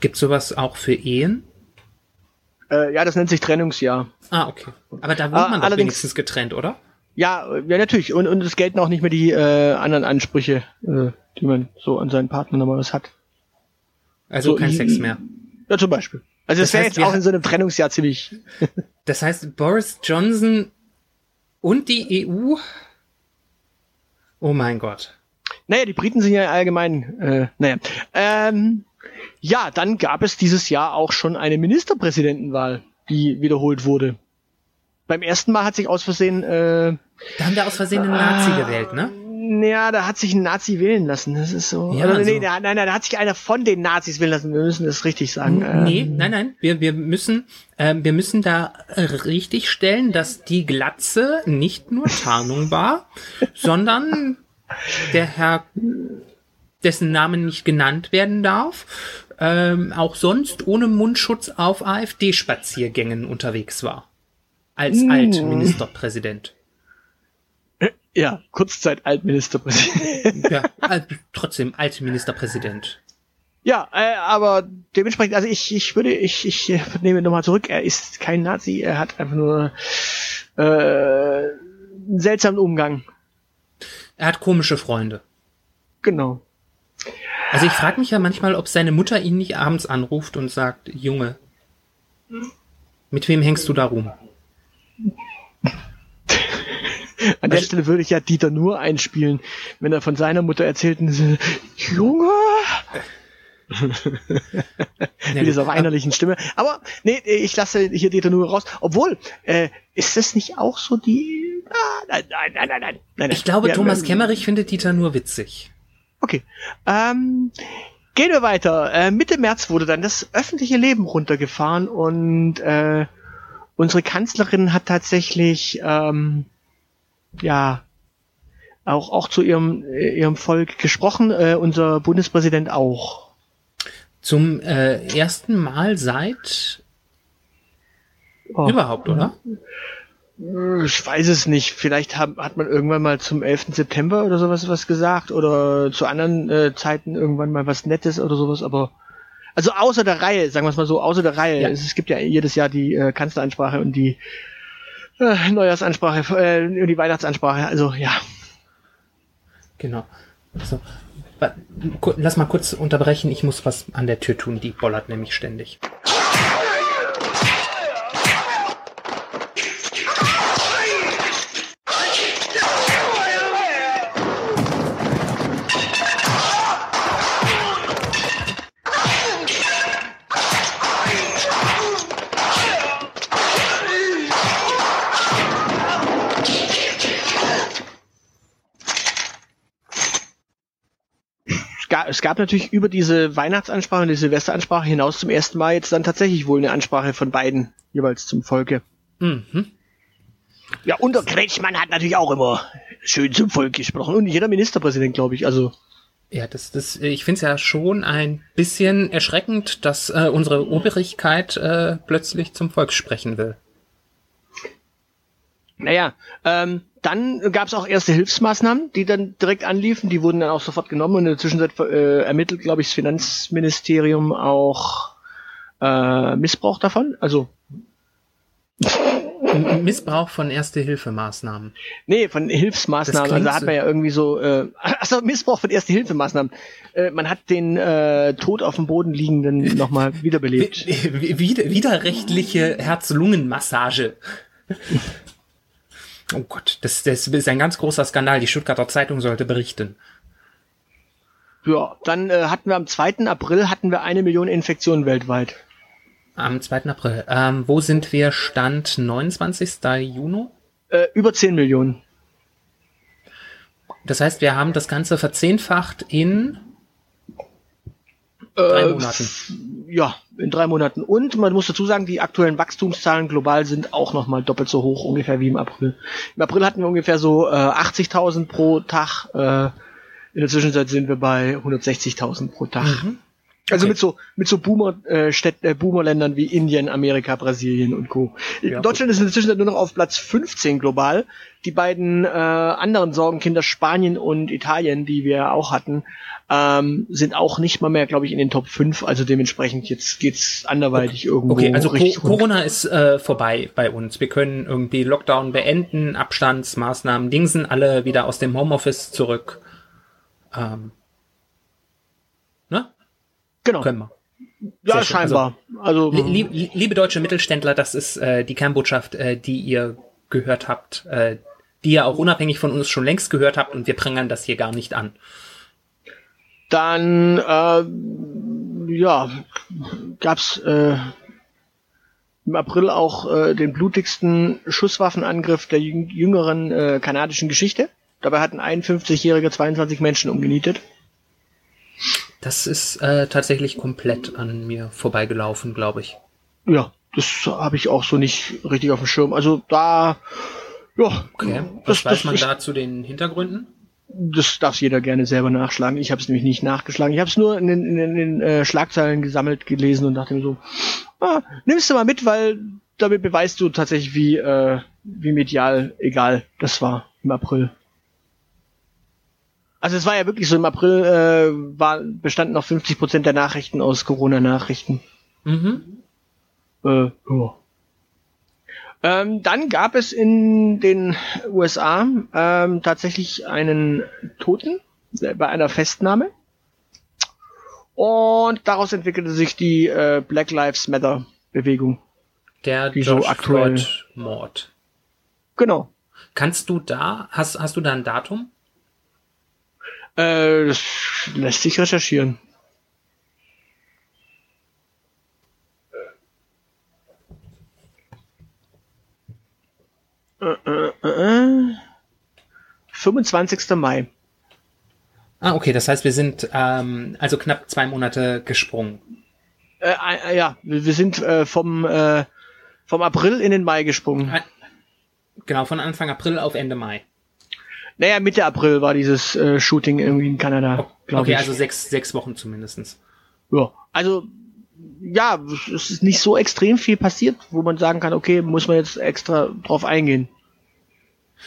Gibt 0.00 0.16
sowas 0.16 0.52
auch 0.56 0.76
für 0.76 0.92
Ehen? 0.94 1.44
Äh, 2.70 2.92
ja, 2.92 3.04
das 3.04 3.14
nennt 3.14 3.28
sich 3.30 3.40
Trennungsjahr. 3.40 4.08
Ah, 4.30 4.48
okay. 4.48 4.72
Aber 5.00 5.14
da 5.14 5.26
wohnt 5.30 5.34
Ah, 5.40 5.48
man 5.48 5.60
doch 5.60 5.66
allerdings- 5.66 5.90
wenigstens 5.92 6.14
getrennt, 6.16 6.52
oder? 6.52 6.76
Ja, 7.14 7.56
ja 7.58 7.78
natürlich. 7.78 8.12
Und, 8.12 8.26
und 8.26 8.42
es 8.42 8.56
gelten 8.56 8.78
auch 8.78 8.88
nicht 8.88 9.02
mehr 9.02 9.10
die 9.10 9.30
äh, 9.30 9.72
anderen 9.72 10.04
Ansprüche, 10.04 10.64
äh, 10.82 11.10
die 11.38 11.46
man 11.46 11.68
so 11.78 11.98
an 11.98 12.10
seinen 12.10 12.28
Partner 12.28 12.58
normalerweise 12.58 12.92
hat. 12.92 13.10
Also 14.28 14.52
So, 14.52 14.56
kein 14.56 14.72
Sex 14.72 14.98
mehr. 14.98 15.18
Ja, 15.68 15.78
zum 15.78 15.90
Beispiel. 15.90 16.22
Also 16.46 16.62
das, 16.62 16.70
Das 16.70 16.74
wäre 16.74 16.84
jetzt 16.84 17.00
auch 17.00 17.14
in 17.14 17.22
so 17.22 17.30
einem 17.30 17.42
Trennungsjahr 17.42 17.90
ziemlich. 17.90 18.34
Das 19.06 19.20
heißt, 19.20 19.54
Boris 19.56 19.98
Johnson 20.02 20.70
und 21.60 21.90
die 21.90 22.26
EU? 22.26 22.54
Oh 24.40 24.54
mein 24.54 24.78
Gott. 24.78 25.14
Naja, 25.66 25.84
die 25.84 25.92
Briten 25.92 26.22
sind 26.22 26.32
ja 26.32 26.50
allgemein. 26.50 27.20
Äh, 27.20 27.48
naja. 27.58 27.76
Ähm, 28.14 28.84
ja, 29.40 29.70
dann 29.70 29.98
gab 29.98 30.22
es 30.22 30.38
dieses 30.38 30.70
Jahr 30.70 30.94
auch 30.94 31.12
schon 31.12 31.36
eine 31.36 31.58
Ministerpräsidentenwahl, 31.58 32.82
die 33.10 33.42
wiederholt 33.42 33.84
wurde. 33.84 34.16
Beim 35.06 35.20
ersten 35.20 35.52
Mal 35.52 35.64
hat 35.64 35.76
sich 35.76 35.86
aus 35.86 36.02
Versehen, 36.02 36.42
äh, 36.42 36.96
Da 37.38 37.46
haben 37.46 37.56
wir 37.56 37.66
aus 37.66 37.76
Versehen 37.76 38.02
einen 38.02 38.12
Nazi 38.12 38.50
gewählt, 38.60 38.92
ne? 38.92 39.10
ja, 39.62 39.92
da 39.92 40.06
hat 40.06 40.18
sich 40.18 40.34
ein 40.34 40.42
Nazi 40.42 40.78
wählen 40.80 41.06
lassen. 41.06 41.34
Das 41.34 41.52
ist 41.52 41.68
so. 41.70 41.92
Ja, 41.94 42.06
Oder, 42.06 42.18
nee, 42.20 42.36
so. 42.36 42.40
da, 42.40 42.60
nein, 42.60 42.76
nein, 42.76 42.86
da 42.86 42.94
hat 42.94 43.04
sich 43.04 43.18
einer 43.18 43.34
von 43.34 43.64
den 43.64 43.80
Nazis 43.82 44.20
wählen 44.20 44.30
lassen. 44.30 44.52
Wir 44.52 44.62
müssen 44.62 44.86
das 44.86 45.04
richtig 45.04 45.32
sagen. 45.32 45.62
Äh, 45.62 45.82
Nee, 45.84 46.04
nein, 46.10 46.30
nein. 46.30 46.56
Wir, 46.60 46.80
wir 46.80 46.92
müssen, 46.92 47.46
ähm, 47.78 48.04
wir 48.04 48.12
müssen 48.12 48.42
da 48.42 48.72
äh, 48.88 49.02
richtig 49.02 49.70
stellen, 49.70 50.12
dass 50.12 50.44
die 50.44 50.66
Glatze 50.66 51.42
nicht 51.46 51.90
nur 51.92 52.06
Tarnung 52.06 52.70
war, 52.70 53.08
sondern 53.54 54.38
der 55.12 55.26
Herr, 55.26 55.64
dessen 56.82 57.12
Namen 57.12 57.46
nicht 57.46 57.64
genannt 57.64 58.12
werden 58.12 58.42
darf, 58.42 58.86
ähm, 59.38 59.92
auch 59.92 60.14
sonst 60.14 60.66
ohne 60.66 60.86
Mundschutz 60.86 61.48
auf 61.50 61.86
AfD-Spaziergängen 61.86 63.24
unterwegs 63.24 63.82
war. 63.82 64.08
Als 64.74 64.98
Altministerpräsident. 65.08 66.53
Ja, 68.14 68.42
Kurzzeit 68.52 69.04
Altministerpräsident. 69.04 70.50
Ja, 70.50 70.62
äh, 70.88 71.00
trotzdem 71.32 71.74
Altministerpräsident. 71.76 73.00
ja, 73.64 73.88
äh, 73.92 74.14
aber 74.14 74.68
dementsprechend, 74.96 75.34
also 75.34 75.48
ich, 75.48 75.74
ich 75.74 75.96
würde, 75.96 76.12
ich, 76.12 76.46
ich 76.46 76.80
nehme 77.02 77.22
nochmal 77.22 77.42
zurück, 77.42 77.68
er 77.68 77.82
ist 77.82 78.20
kein 78.20 78.42
Nazi, 78.42 78.80
er 78.82 78.98
hat 78.98 79.18
einfach 79.18 79.34
nur 79.34 79.72
äh, 80.56 80.62
einen 80.62 82.20
seltsamen 82.20 82.58
Umgang. 82.58 83.04
Er 84.16 84.28
hat 84.28 84.40
komische 84.40 84.76
Freunde. 84.76 85.22
Genau. 86.02 86.40
Also 87.50 87.66
ich 87.66 87.72
frage 87.72 88.00
mich 88.00 88.10
ja 88.10 88.18
manchmal, 88.18 88.54
ob 88.54 88.68
seine 88.68 88.92
Mutter 88.92 89.20
ihn 89.20 89.36
nicht 89.36 89.56
abends 89.56 89.86
anruft 89.86 90.36
und 90.36 90.50
sagt, 90.50 90.88
Junge, 90.94 91.36
mit 93.10 93.28
wem 93.28 93.42
hängst 93.42 93.68
du 93.68 93.72
da 93.72 93.84
rum? 93.86 94.12
An 97.40 97.50
der 97.50 97.58
Stelle 97.58 97.86
würde 97.86 98.02
ich 98.02 98.10
ja 98.10 98.20
Dieter 98.20 98.50
nur 98.50 98.78
einspielen, 98.78 99.40
wenn 99.80 99.92
er 99.92 100.00
von 100.00 100.16
seiner 100.16 100.42
Mutter 100.42 100.64
erzählt, 100.64 100.98
Junge, 101.76 102.30
Mit 105.34 105.46
dieser 105.46 105.66
weinerlichen 105.66 106.12
Stimme. 106.12 106.36
Aber 106.56 106.80
nee, 107.02 107.20
ich 107.24 107.56
lasse 107.56 107.88
hier 107.90 108.10
Dieter 108.10 108.30
nur 108.30 108.48
raus. 108.48 108.64
Obwohl, 108.80 109.18
äh, 109.44 109.70
ist 109.94 110.16
das 110.16 110.34
nicht 110.34 110.58
auch 110.58 110.78
so 110.78 110.96
die. 110.96 111.64
Ah, 111.70 112.02
nein, 112.08 112.24
nein, 112.28 112.52
nein, 112.54 112.68
nein, 112.68 112.80
nein. 112.80 112.98
nein. 113.16 113.30
Ich 113.30 113.44
glaube, 113.44 113.68
Ja, 113.68 113.74
Thomas 113.74 114.02
Kemmerich 114.02 114.44
findet 114.44 114.70
Dieter 114.70 114.92
nur 114.92 115.14
witzig. 115.14 115.70
Okay. 116.20 116.42
Ähm, 116.86 117.52
gehen 118.14 118.30
wir 118.30 118.42
weiter. 118.42 118.92
Äh, 118.92 119.10
Mitte 119.10 119.38
März 119.38 119.70
wurde 119.70 119.86
dann 119.86 120.02
das 120.02 120.28
öffentliche 120.32 120.76
Leben 120.76 121.06
runtergefahren 121.06 121.88
und 121.88 122.60
äh, 122.60 123.06
unsere 123.76 124.02
Kanzlerin 124.02 124.72
hat 124.72 124.86
tatsächlich 124.86 125.80
ähm, 125.82 126.44
ja 127.42 127.82
auch 128.84 129.10
auch 129.10 129.28
zu 129.28 129.42
ihrem 129.42 129.84
äh, 129.84 130.18
ihrem 130.18 130.36
Volk 130.36 130.78
gesprochen. 130.78 131.30
Äh, 131.30 131.56
unser 131.58 132.00
Bundespräsident 132.00 132.70
auch. 132.70 133.30
Zum 134.20 134.60
äh, 134.60 135.06
ersten 135.16 135.56
Mal 135.56 135.98
seit 135.98 136.82
Oh. 138.54 138.68
überhaupt, 138.68 139.08
oder? 139.08 139.34
Ich 140.84 141.06
weiß 141.06 141.28
es 141.28 141.46
nicht. 141.46 141.72
Vielleicht 141.72 142.16
hat, 142.18 142.36
hat 142.36 142.56
man 142.56 142.66
irgendwann 142.66 143.02
mal 143.02 143.20
zum 143.20 143.42
11. 143.42 143.66
September 143.70 144.24
oder 144.24 144.38
sowas 144.38 144.68
was 144.68 144.86
gesagt 144.86 145.30
oder 145.30 145.92
zu 145.92 146.06
anderen 146.06 146.50
äh, 146.50 146.74
Zeiten 146.74 147.14
irgendwann 147.14 147.52
mal 147.52 147.66
was 147.66 147.86
Nettes 147.86 148.18
oder 148.20 148.34
sowas, 148.34 148.62
aber 148.62 148.90
also 149.54 149.70
außer 149.70 150.02
der 150.02 150.20
Reihe, 150.20 150.50
sagen 150.50 150.66
wir 150.66 150.70
es 150.70 150.76
mal 150.76 150.86
so, 150.86 151.00
außer 151.00 151.22
der 151.22 151.36
Reihe. 151.36 151.62
Ja. 151.62 151.68
Es, 151.68 151.84
es 151.84 151.94
gibt 151.94 152.10
ja 152.10 152.18
jedes 152.18 152.56
Jahr 152.56 152.68
die 152.68 152.94
äh, 152.94 153.12
Kanzleransprache 153.12 153.80
und 153.80 153.92
die 153.92 154.18
äh, 155.20 155.50
Neujahrsansprache, 155.50 156.36
äh, 156.38 156.86
die 156.86 156.98
Weihnachtsansprache. 156.98 157.66
Also 157.66 157.92
ja, 157.94 158.12
Genau. 159.78 160.06
So. 160.62 160.80
Ku- 162.00 162.14
Lass 162.16 162.36
mal 162.36 162.46
kurz 162.46 162.72
unterbrechen, 162.72 163.30
ich 163.30 163.42
muss 163.42 163.66
was 163.66 163.86
an 163.92 164.06
der 164.06 164.20
Tür 164.20 164.38
tun, 164.38 164.60
die 164.60 164.70
bollert 164.70 165.08
nämlich 165.08 165.34
ständig. 165.34 165.78
Es 192.14 192.22
gab, 192.22 192.38
natürlich 192.38 192.72
über 192.72 192.88
diese 192.88 193.36
Weihnachtsansprache 193.36 194.02
und 194.02 194.08
die 194.08 194.16
Silvesteransprache 194.16 194.86
hinaus 194.86 195.18
zum 195.18 195.30
ersten 195.30 195.58
Mal 195.58 195.74
jetzt 195.74 195.92
dann 195.92 196.04
tatsächlich 196.04 196.46
wohl 196.46 196.58
eine 196.58 196.70
Ansprache 196.70 197.12
von 197.12 197.30
beiden 197.30 197.72
jeweils 197.92 198.26
zum 198.26 198.42
Volke. 198.42 198.82
Mhm. 199.18 199.66
Ja, 200.84 200.96
und 200.96 201.14
der 201.14 201.22
Kretschmann 201.22 201.80
hat 201.80 201.90
natürlich 201.90 202.16
auch 202.16 202.30
immer 202.30 202.66
schön 203.00 203.32
zum 203.32 203.50
Volk 203.50 203.74
gesprochen 203.74 204.14
und 204.16 204.26
jeder 204.26 204.48
Ministerpräsident, 204.48 205.14
glaube 205.14 205.34
ich. 205.34 205.46
Also 205.46 205.72
Ja, 206.30 206.46
das, 206.46 206.70
das, 206.70 206.96
ich 206.96 207.24
finde 207.24 207.36
es 207.36 207.42
ja 207.42 207.58
schon 207.58 208.02
ein 208.02 208.42
bisschen 208.56 209.12
erschreckend, 209.12 209.84
dass 209.84 210.10
äh, 210.10 210.28
unsere 210.32 210.68
Obrigkeit 210.68 211.56
äh, 211.56 211.98
plötzlich 212.06 212.54
zum 212.54 212.70
Volk 212.70 212.92
sprechen 212.92 213.36
will. 213.36 213.56
Naja, 215.76 216.14
ähm, 216.44 216.82
dann 217.04 217.52
gab 217.52 217.68
es 217.68 217.74
auch 217.74 217.86
erste 217.86 218.12
Hilfsmaßnahmen, 218.12 218.90
die 218.94 219.04
dann 219.04 219.34
direkt 219.40 219.62
anliefen. 219.64 220.08
Die 220.10 220.22
wurden 220.22 220.40
dann 220.40 220.50
auch 220.50 220.60
sofort 220.62 220.88
genommen 220.88 221.14
und 221.16 221.20
in 221.20 221.26
der 221.26 221.38
Zwischenzeit 221.38 221.78
äh, 221.78 222.22
ermittelt, 222.22 222.62
glaube 222.62 222.80
ich, 222.80 222.88
das 222.88 222.94
Finanzministerium 222.94 224.32
auch 224.32 225.14
äh, 225.80 226.34
Missbrauch 226.36 226.78
davon. 226.78 227.16
Also, 227.20 227.48
Missbrauch 229.82 230.30
von 230.30 230.50
Erste-Hilfemaßnahmen. 230.50 231.72
nee, 232.06 232.28
von 232.28 232.48
Hilfsmaßnahmen. 232.48 233.30
Also 233.32 233.44
da 233.44 233.54
hat 233.54 233.62
man 233.64 233.74
ja 233.74 233.84
irgendwie 233.86 234.10
so, 234.10 234.40
äh, 234.40 234.66
also 234.80 235.20
Missbrauch 235.20 235.60
von 235.60 235.70
Erste-Hilfemaßnahmen. 235.70 236.50
Äh, 236.94 237.10
man 237.10 237.28
hat 237.30 237.38
den 237.50 237.76
äh, 237.76 238.34
tot 238.34 238.62
auf 238.62 238.76
dem 238.76 238.86
Boden 238.86 239.12
liegenden 239.14 239.76
nochmal 239.76 240.12
wiederbelebt. 240.22 240.86
Wi- 240.86 241.38
Wider, 241.38 241.64
widerrechtliche 241.70 242.76
Herz-Lungen-Massage. 242.78 244.14
Oh 246.32 246.40
Gott, 246.48 246.78
das, 246.80 247.02
das 247.02 247.28
ist 247.28 247.48
ein 247.48 247.58
ganz 247.58 247.78
großer 247.78 248.04
Skandal. 248.04 248.40
Die 248.40 248.46
Stuttgarter 248.46 248.88
Zeitung 248.88 249.20
sollte 249.20 249.44
berichten. 249.44 249.96
Ja, 251.66 251.96
dann 252.04 252.30
äh, 252.30 252.44
hatten 252.44 252.70
wir 252.70 252.76
am 252.76 252.86
2. 252.86 253.26
April 253.26 253.70
hatten 253.70 253.90
wir 253.90 254.02
eine 254.02 254.22
Million 254.22 254.48
Infektionen 254.48 255.06
weltweit. 255.06 255.56
Am 256.34 256.60
2. 256.60 256.86
April. 256.86 257.24
Ähm, 257.28 257.64
wo 257.66 257.80
sind 257.80 258.12
wir? 258.12 258.32
Stand 258.32 258.98
29. 258.98 259.78
Juni? 260.00 260.46
Äh, 260.88 261.06
über 261.14 261.32
10 261.32 261.54
Millionen. 261.54 262.02
Das 264.04 264.20
heißt, 264.20 264.40
wir 264.40 264.54
haben 264.54 264.72
das 264.72 264.88
Ganze 264.88 265.16
verzehnfacht 265.16 266.04
in 266.08 266.58
drei 268.54 268.82
Äh, 268.82 268.92
Monaten. 268.92 269.28
Ja, 269.88 270.16
in 270.38 270.50
drei 270.50 270.66
Monaten. 270.66 271.02
Und 271.02 271.36
man 271.36 271.52
muss 271.52 271.66
dazu 271.66 271.86
sagen, 271.86 272.06
die 272.06 272.20
aktuellen 272.20 272.58
Wachstumszahlen 272.58 273.28
global 273.28 273.64
sind 273.64 273.92
auch 273.92 274.12
nochmal 274.12 274.42
doppelt 274.42 274.68
so 274.68 274.82
hoch 274.82 275.04
ungefähr 275.04 275.40
wie 275.40 275.48
im 275.48 275.56
April. 275.56 275.96
Im 276.36 276.42
April 276.42 276.64
hatten 276.64 276.80
wir 276.80 276.88
ungefähr 276.88 277.18
so 277.18 277.48
äh, 277.48 277.52
80.000 277.52 278.46
pro 278.46 278.80
Tag. 278.80 279.28
Äh, 279.34 279.66
in 280.34 280.40
der 280.40 280.48
Zwischenzeit 280.48 280.88
sind 280.88 281.08
wir 281.08 281.16
bei 281.16 281.56
160.000 281.56 282.50
pro 282.50 282.66
Tag. 282.66 282.86
Mhm. 283.04 283.18
Also 283.70 283.84
Okay. 283.86 283.88
mit 283.88 283.98
so 283.98 284.16
mit 284.36 284.46
so 284.46 284.58
Boomer 284.58 284.98
äh, 285.06 285.32
Städt, 285.32 285.56
äh, 285.62 285.72
Boomerländern 285.72 286.36
wie 286.36 286.44
Indien, 286.44 286.90
Amerika, 286.90 287.34
Brasilien 287.34 287.94
und 287.94 288.10
Co. 288.10 288.34
Ja, 288.60 288.80
Deutschland 288.80 289.10
ist 289.10 289.18
in 289.18 289.24
der 289.24 289.32
Zwischenzeit 289.32 289.56
nur 289.56 289.64
noch 289.66 289.76
auf 289.76 289.94
Platz 289.94 290.18
15 290.18 290.78
global. 290.78 291.24
Die 291.64 291.70
beiden 291.70 292.26
äh, 292.26 292.28
anderen 292.28 293.14
Sorgenkinder 293.14 293.62
Spanien 293.62 294.18
und 294.18 294.50
Italien, 294.50 295.06
die 295.06 295.24
wir 295.24 295.52
auch 295.52 295.72
hatten, 295.72 296.04
ähm, 296.50 297.06
sind 297.08 297.34
auch 297.34 297.58
nicht 297.58 297.80
mal 297.80 297.88
mehr, 297.88 298.06
glaube 298.06 298.26
ich, 298.26 298.32
in 298.32 298.38
den 298.38 298.50
Top 298.50 298.68
5. 298.68 299.02
Also 299.02 299.24
dementsprechend 299.24 299.88
jetzt 299.88 300.20
geht's 300.20 300.66
anderweitig 300.66 301.24
irgendwo 301.24 301.54
Okay, 301.54 301.72
also 301.72 301.88
Co 301.88 301.94
richtig 301.94 302.22
rund. 302.22 302.34
Corona 302.34 302.60
ist 302.60 302.84
äh, 302.84 303.18
vorbei 303.18 303.70
bei 303.74 303.90
uns. 303.90 304.20
Wir 304.20 304.28
können 304.28 304.66
irgendwie 304.66 305.04
Lockdown 305.04 305.52
beenden, 305.52 306.16
Abstandsmaßnahmen, 306.16 307.30
Dingsen 307.30 307.64
alle 307.64 308.04
wieder 308.04 308.26
aus 308.26 308.38
dem 308.38 308.54
Homeoffice 308.58 309.10
zurück. 309.10 309.62
Ähm? 310.54 310.90
Genau. 313.64 313.80
Können 313.80 313.98
wir. 313.98 314.10
Ja, 314.82 314.94
Sehr 314.94 315.02
schön. 315.04 315.16
scheinbar. 315.16 315.58
Also, 315.80 316.10
Lie- 316.12 316.46
lie- 316.50 316.70
liebe 316.74 316.94
deutsche 316.94 317.20
Mittelständler, 317.20 317.74
das 317.74 317.94
ist 317.94 318.16
äh, 318.18 318.44
die 318.44 318.54
Kernbotschaft, 318.54 319.14
äh, 319.14 319.36
die 319.36 319.58
ihr 319.58 319.96
gehört 320.30 320.68
habt, 320.68 321.06
äh, 321.06 321.36
die 321.84 321.92
ihr 321.92 322.06
auch 322.06 322.18
unabhängig 322.18 322.58
von 322.58 322.70
uns 322.72 322.88
schon 322.88 323.04
längst 323.04 323.30
gehört 323.30 323.56
habt 323.56 323.74
und 323.74 323.86
wir 323.86 323.94
prangern 323.94 324.28
das 324.28 324.44
hier 324.44 324.56
gar 324.56 324.72
nicht 324.72 324.94
an. 324.94 325.12
Dann 326.70 327.38
äh, 327.38 328.94
ja, 328.96 329.30
gab's 330.20 330.58
äh, 330.58 330.96
im 332.46 332.56
April 332.56 332.90
auch 332.90 333.30
äh, 333.32 333.54
den 333.54 333.72
blutigsten 333.72 334.60
Schusswaffenangriff 334.66 335.66
der 335.66 335.80
jüng 335.80 336.08
jüngeren 336.08 336.70
äh, 336.72 337.00
kanadischen 337.00 337.48
Geschichte. 337.48 337.88
Dabei 338.20 338.40
hatten 338.40 338.60
51-Jährige 338.60 339.50
22 339.50 340.00
Menschen 340.00 340.30
umgenietet. 340.30 340.80
Das 342.44 342.66
ist 342.66 342.96
äh, 342.96 343.26
tatsächlich 343.26 343.78
komplett 343.78 344.36
an 344.36 344.66
mir 344.66 344.90
vorbeigelaufen, 344.90 345.74
glaube 345.74 346.00
ich. 346.02 346.16
Ja, 346.66 346.92
das 347.16 347.46
habe 347.46 347.76
ich 347.76 347.88
auch 347.88 348.04
so 348.04 348.16
nicht 348.18 348.54
richtig 348.64 348.90
auf 348.90 349.00
dem 349.00 349.06
Schirm. 349.06 349.32
Also 349.32 349.62
da, 349.68 350.18
ja, 350.96 351.24
Okay. 351.34 351.62
das, 351.86 352.04
Was 352.04 352.04
weiß 352.04 352.12
das, 352.18 352.24
man 352.24 352.34
ich, 352.34 352.40
da 352.42 352.58
zu 352.58 352.72
den 352.72 353.02
Hintergründen? 353.04 353.66
das 354.16 354.58
darf 354.60 354.80
jeder 354.80 355.00
gerne 355.00 355.26
selber 355.26 355.50
nachschlagen. 355.50 355.98
Ich 355.98 356.12
habe 356.12 356.20
es 356.20 356.28
nämlich 356.28 356.44
nicht 356.44 356.62
nachgeschlagen. 356.62 357.12
Ich 357.14 357.18
habe 357.20 357.28
es 357.30 357.36
nur 357.36 357.58
in 357.58 357.66
den, 357.66 357.84
in, 357.84 357.96
den- 357.96 358.10
in 358.10 358.38
den 358.38 358.40
äh, 358.42 358.64
Schlagzeilen 358.64 359.22
gesammelt, 359.22 359.66
gelesen 359.66 360.06
und 360.06 360.14
dachte 360.14 360.34
mir 360.34 360.42
so, 360.42 360.56
ah, 361.20 361.40
nimmst 361.64 361.90
du 361.90 361.94
mal 361.94 362.04
mit, 362.04 362.24
weil 362.24 362.60
damit 362.98 363.22
beweist 363.22 363.60
du 363.60 363.70
tatsächlich, 363.70 364.14
wie, 364.14 364.36
äh, 364.36 364.78
wie 365.02 365.32
medial 365.32 365.94
egal 365.98 366.44
das 366.60 366.80
war 366.80 367.06
im 367.24 367.32
April. 367.32 367.70
Also 369.84 369.98
es 369.98 370.06
war 370.06 370.16
ja 370.16 370.24
wirklich 370.24 370.48
so, 370.48 370.56
im 370.56 370.64
April 370.64 371.04
äh, 371.04 371.78
war, 371.78 372.00
bestanden 372.02 372.54
noch 372.54 372.64
50 372.64 372.98
Prozent 372.98 373.26
der 373.26 373.34
Nachrichten 373.34 373.82
aus 373.82 374.06
Corona-Nachrichten. 374.06 375.00
Mhm. 375.44 375.98
Äh, 376.86 377.10
ja. 377.28 377.54
Ähm, 379.02 379.42
dann 379.42 379.68
gab 379.68 379.94
es 379.94 380.14
in 380.14 380.80
den 380.80 381.14
USA 381.50 382.06
ähm, 382.32 382.80
tatsächlich 382.82 383.46
einen 383.46 384.04
Toten 384.38 384.80
äh, 385.20 385.34
bei 385.34 385.48
einer 385.50 385.68
Festnahme. 385.68 386.30
Und 387.94 388.66
daraus 388.66 388.90
entwickelte 388.94 389.32
sich 389.32 389.54
die 389.54 389.86
äh, 389.88 390.22
Black 390.26 390.50
Lives 390.50 390.88
Matter 390.88 391.26
Bewegung. 391.52 391.98
Der 392.64 392.88
Die 392.88 393.02
so 393.02 393.18
aktuell- 393.26 393.76
Floyd 393.76 394.06
Mord. 394.14 394.72
Genau. 395.56 395.90
Kannst 396.34 396.70
du 396.70 396.78
da, 396.80 397.28
hast, 397.30 397.60
hast 397.60 397.76
du 397.76 397.82
da 397.82 397.92
ein 397.92 398.02
Datum? 398.02 398.50
Äh, 400.16 400.66
das 400.66 400.82
lässt 401.34 401.62
sich 401.62 401.78
recherchieren. 401.78 402.38
Äh, 410.40 410.54
äh, 410.66 410.92
äh. 411.02 411.70
äh. 411.70 411.74
25. 412.92 413.70
Mai. 413.76 414.06
Ah, 415.40 415.54
okay, 415.54 415.72
das 415.72 415.88
heißt, 415.88 416.04
wir 416.04 416.12
sind 416.12 416.48
ähm, 416.52 417.16
also 417.18 417.36
knapp 417.36 417.68
zwei 417.68 417.86
Monate 417.86 418.42
gesprungen. 418.42 419.00
Äh, 419.80 419.94
äh 420.30 420.36
ja, 420.36 420.56
wir 420.62 420.94
sind 420.94 421.20
äh, 421.20 421.44
vom, 421.44 421.84
äh, 421.84 422.24
vom 422.86 423.02
April 423.02 423.40
in 423.40 423.50
den 423.50 423.64
Mai 423.64 423.82
gesprungen. 423.82 424.32
Genau, 425.44 425.64
von 425.64 425.80
Anfang 425.80 426.08
April 426.08 426.38
auf 426.38 426.54
Ende 426.54 426.76
Mai. 426.76 427.04
Naja, 427.96 428.18
Mitte 428.20 428.44
April 428.44 428.80
war 428.82 428.92
dieses 428.94 429.36
äh, 429.36 429.60
Shooting 429.60 429.98
irgendwie 430.00 430.26
in 430.28 430.38
Kanada, 430.38 430.86
glaube 431.06 431.22
Okay, 431.22 431.32
ich. 431.32 431.38
also 431.38 431.52
sechs, 431.52 431.88
sechs 431.90 432.12
Wochen 432.14 432.34
zumindestens. 432.36 432.98
ja. 433.52 433.70
Also, 433.92 434.24
ja, 435.00 435.38
es 435.72 435.90
ist 435.90 436.02
nicht 436.02 436.18
so 436.18 436.36
extrem 436.36 436.78
viel 436.78 436.96
passiert, 436.96 437.36
wo 437.50 437.62
man 437.62 437.78
sagen 437.78 438.00
kann, 438.00 438.12
okay, 438.12 438.42
muss 438.42 438.66
man 438.66 438.76
jetzt 438.78 438.96
extra 438.96 439.50
drauf 439.62 439.84
eingehen. 439.84 440.28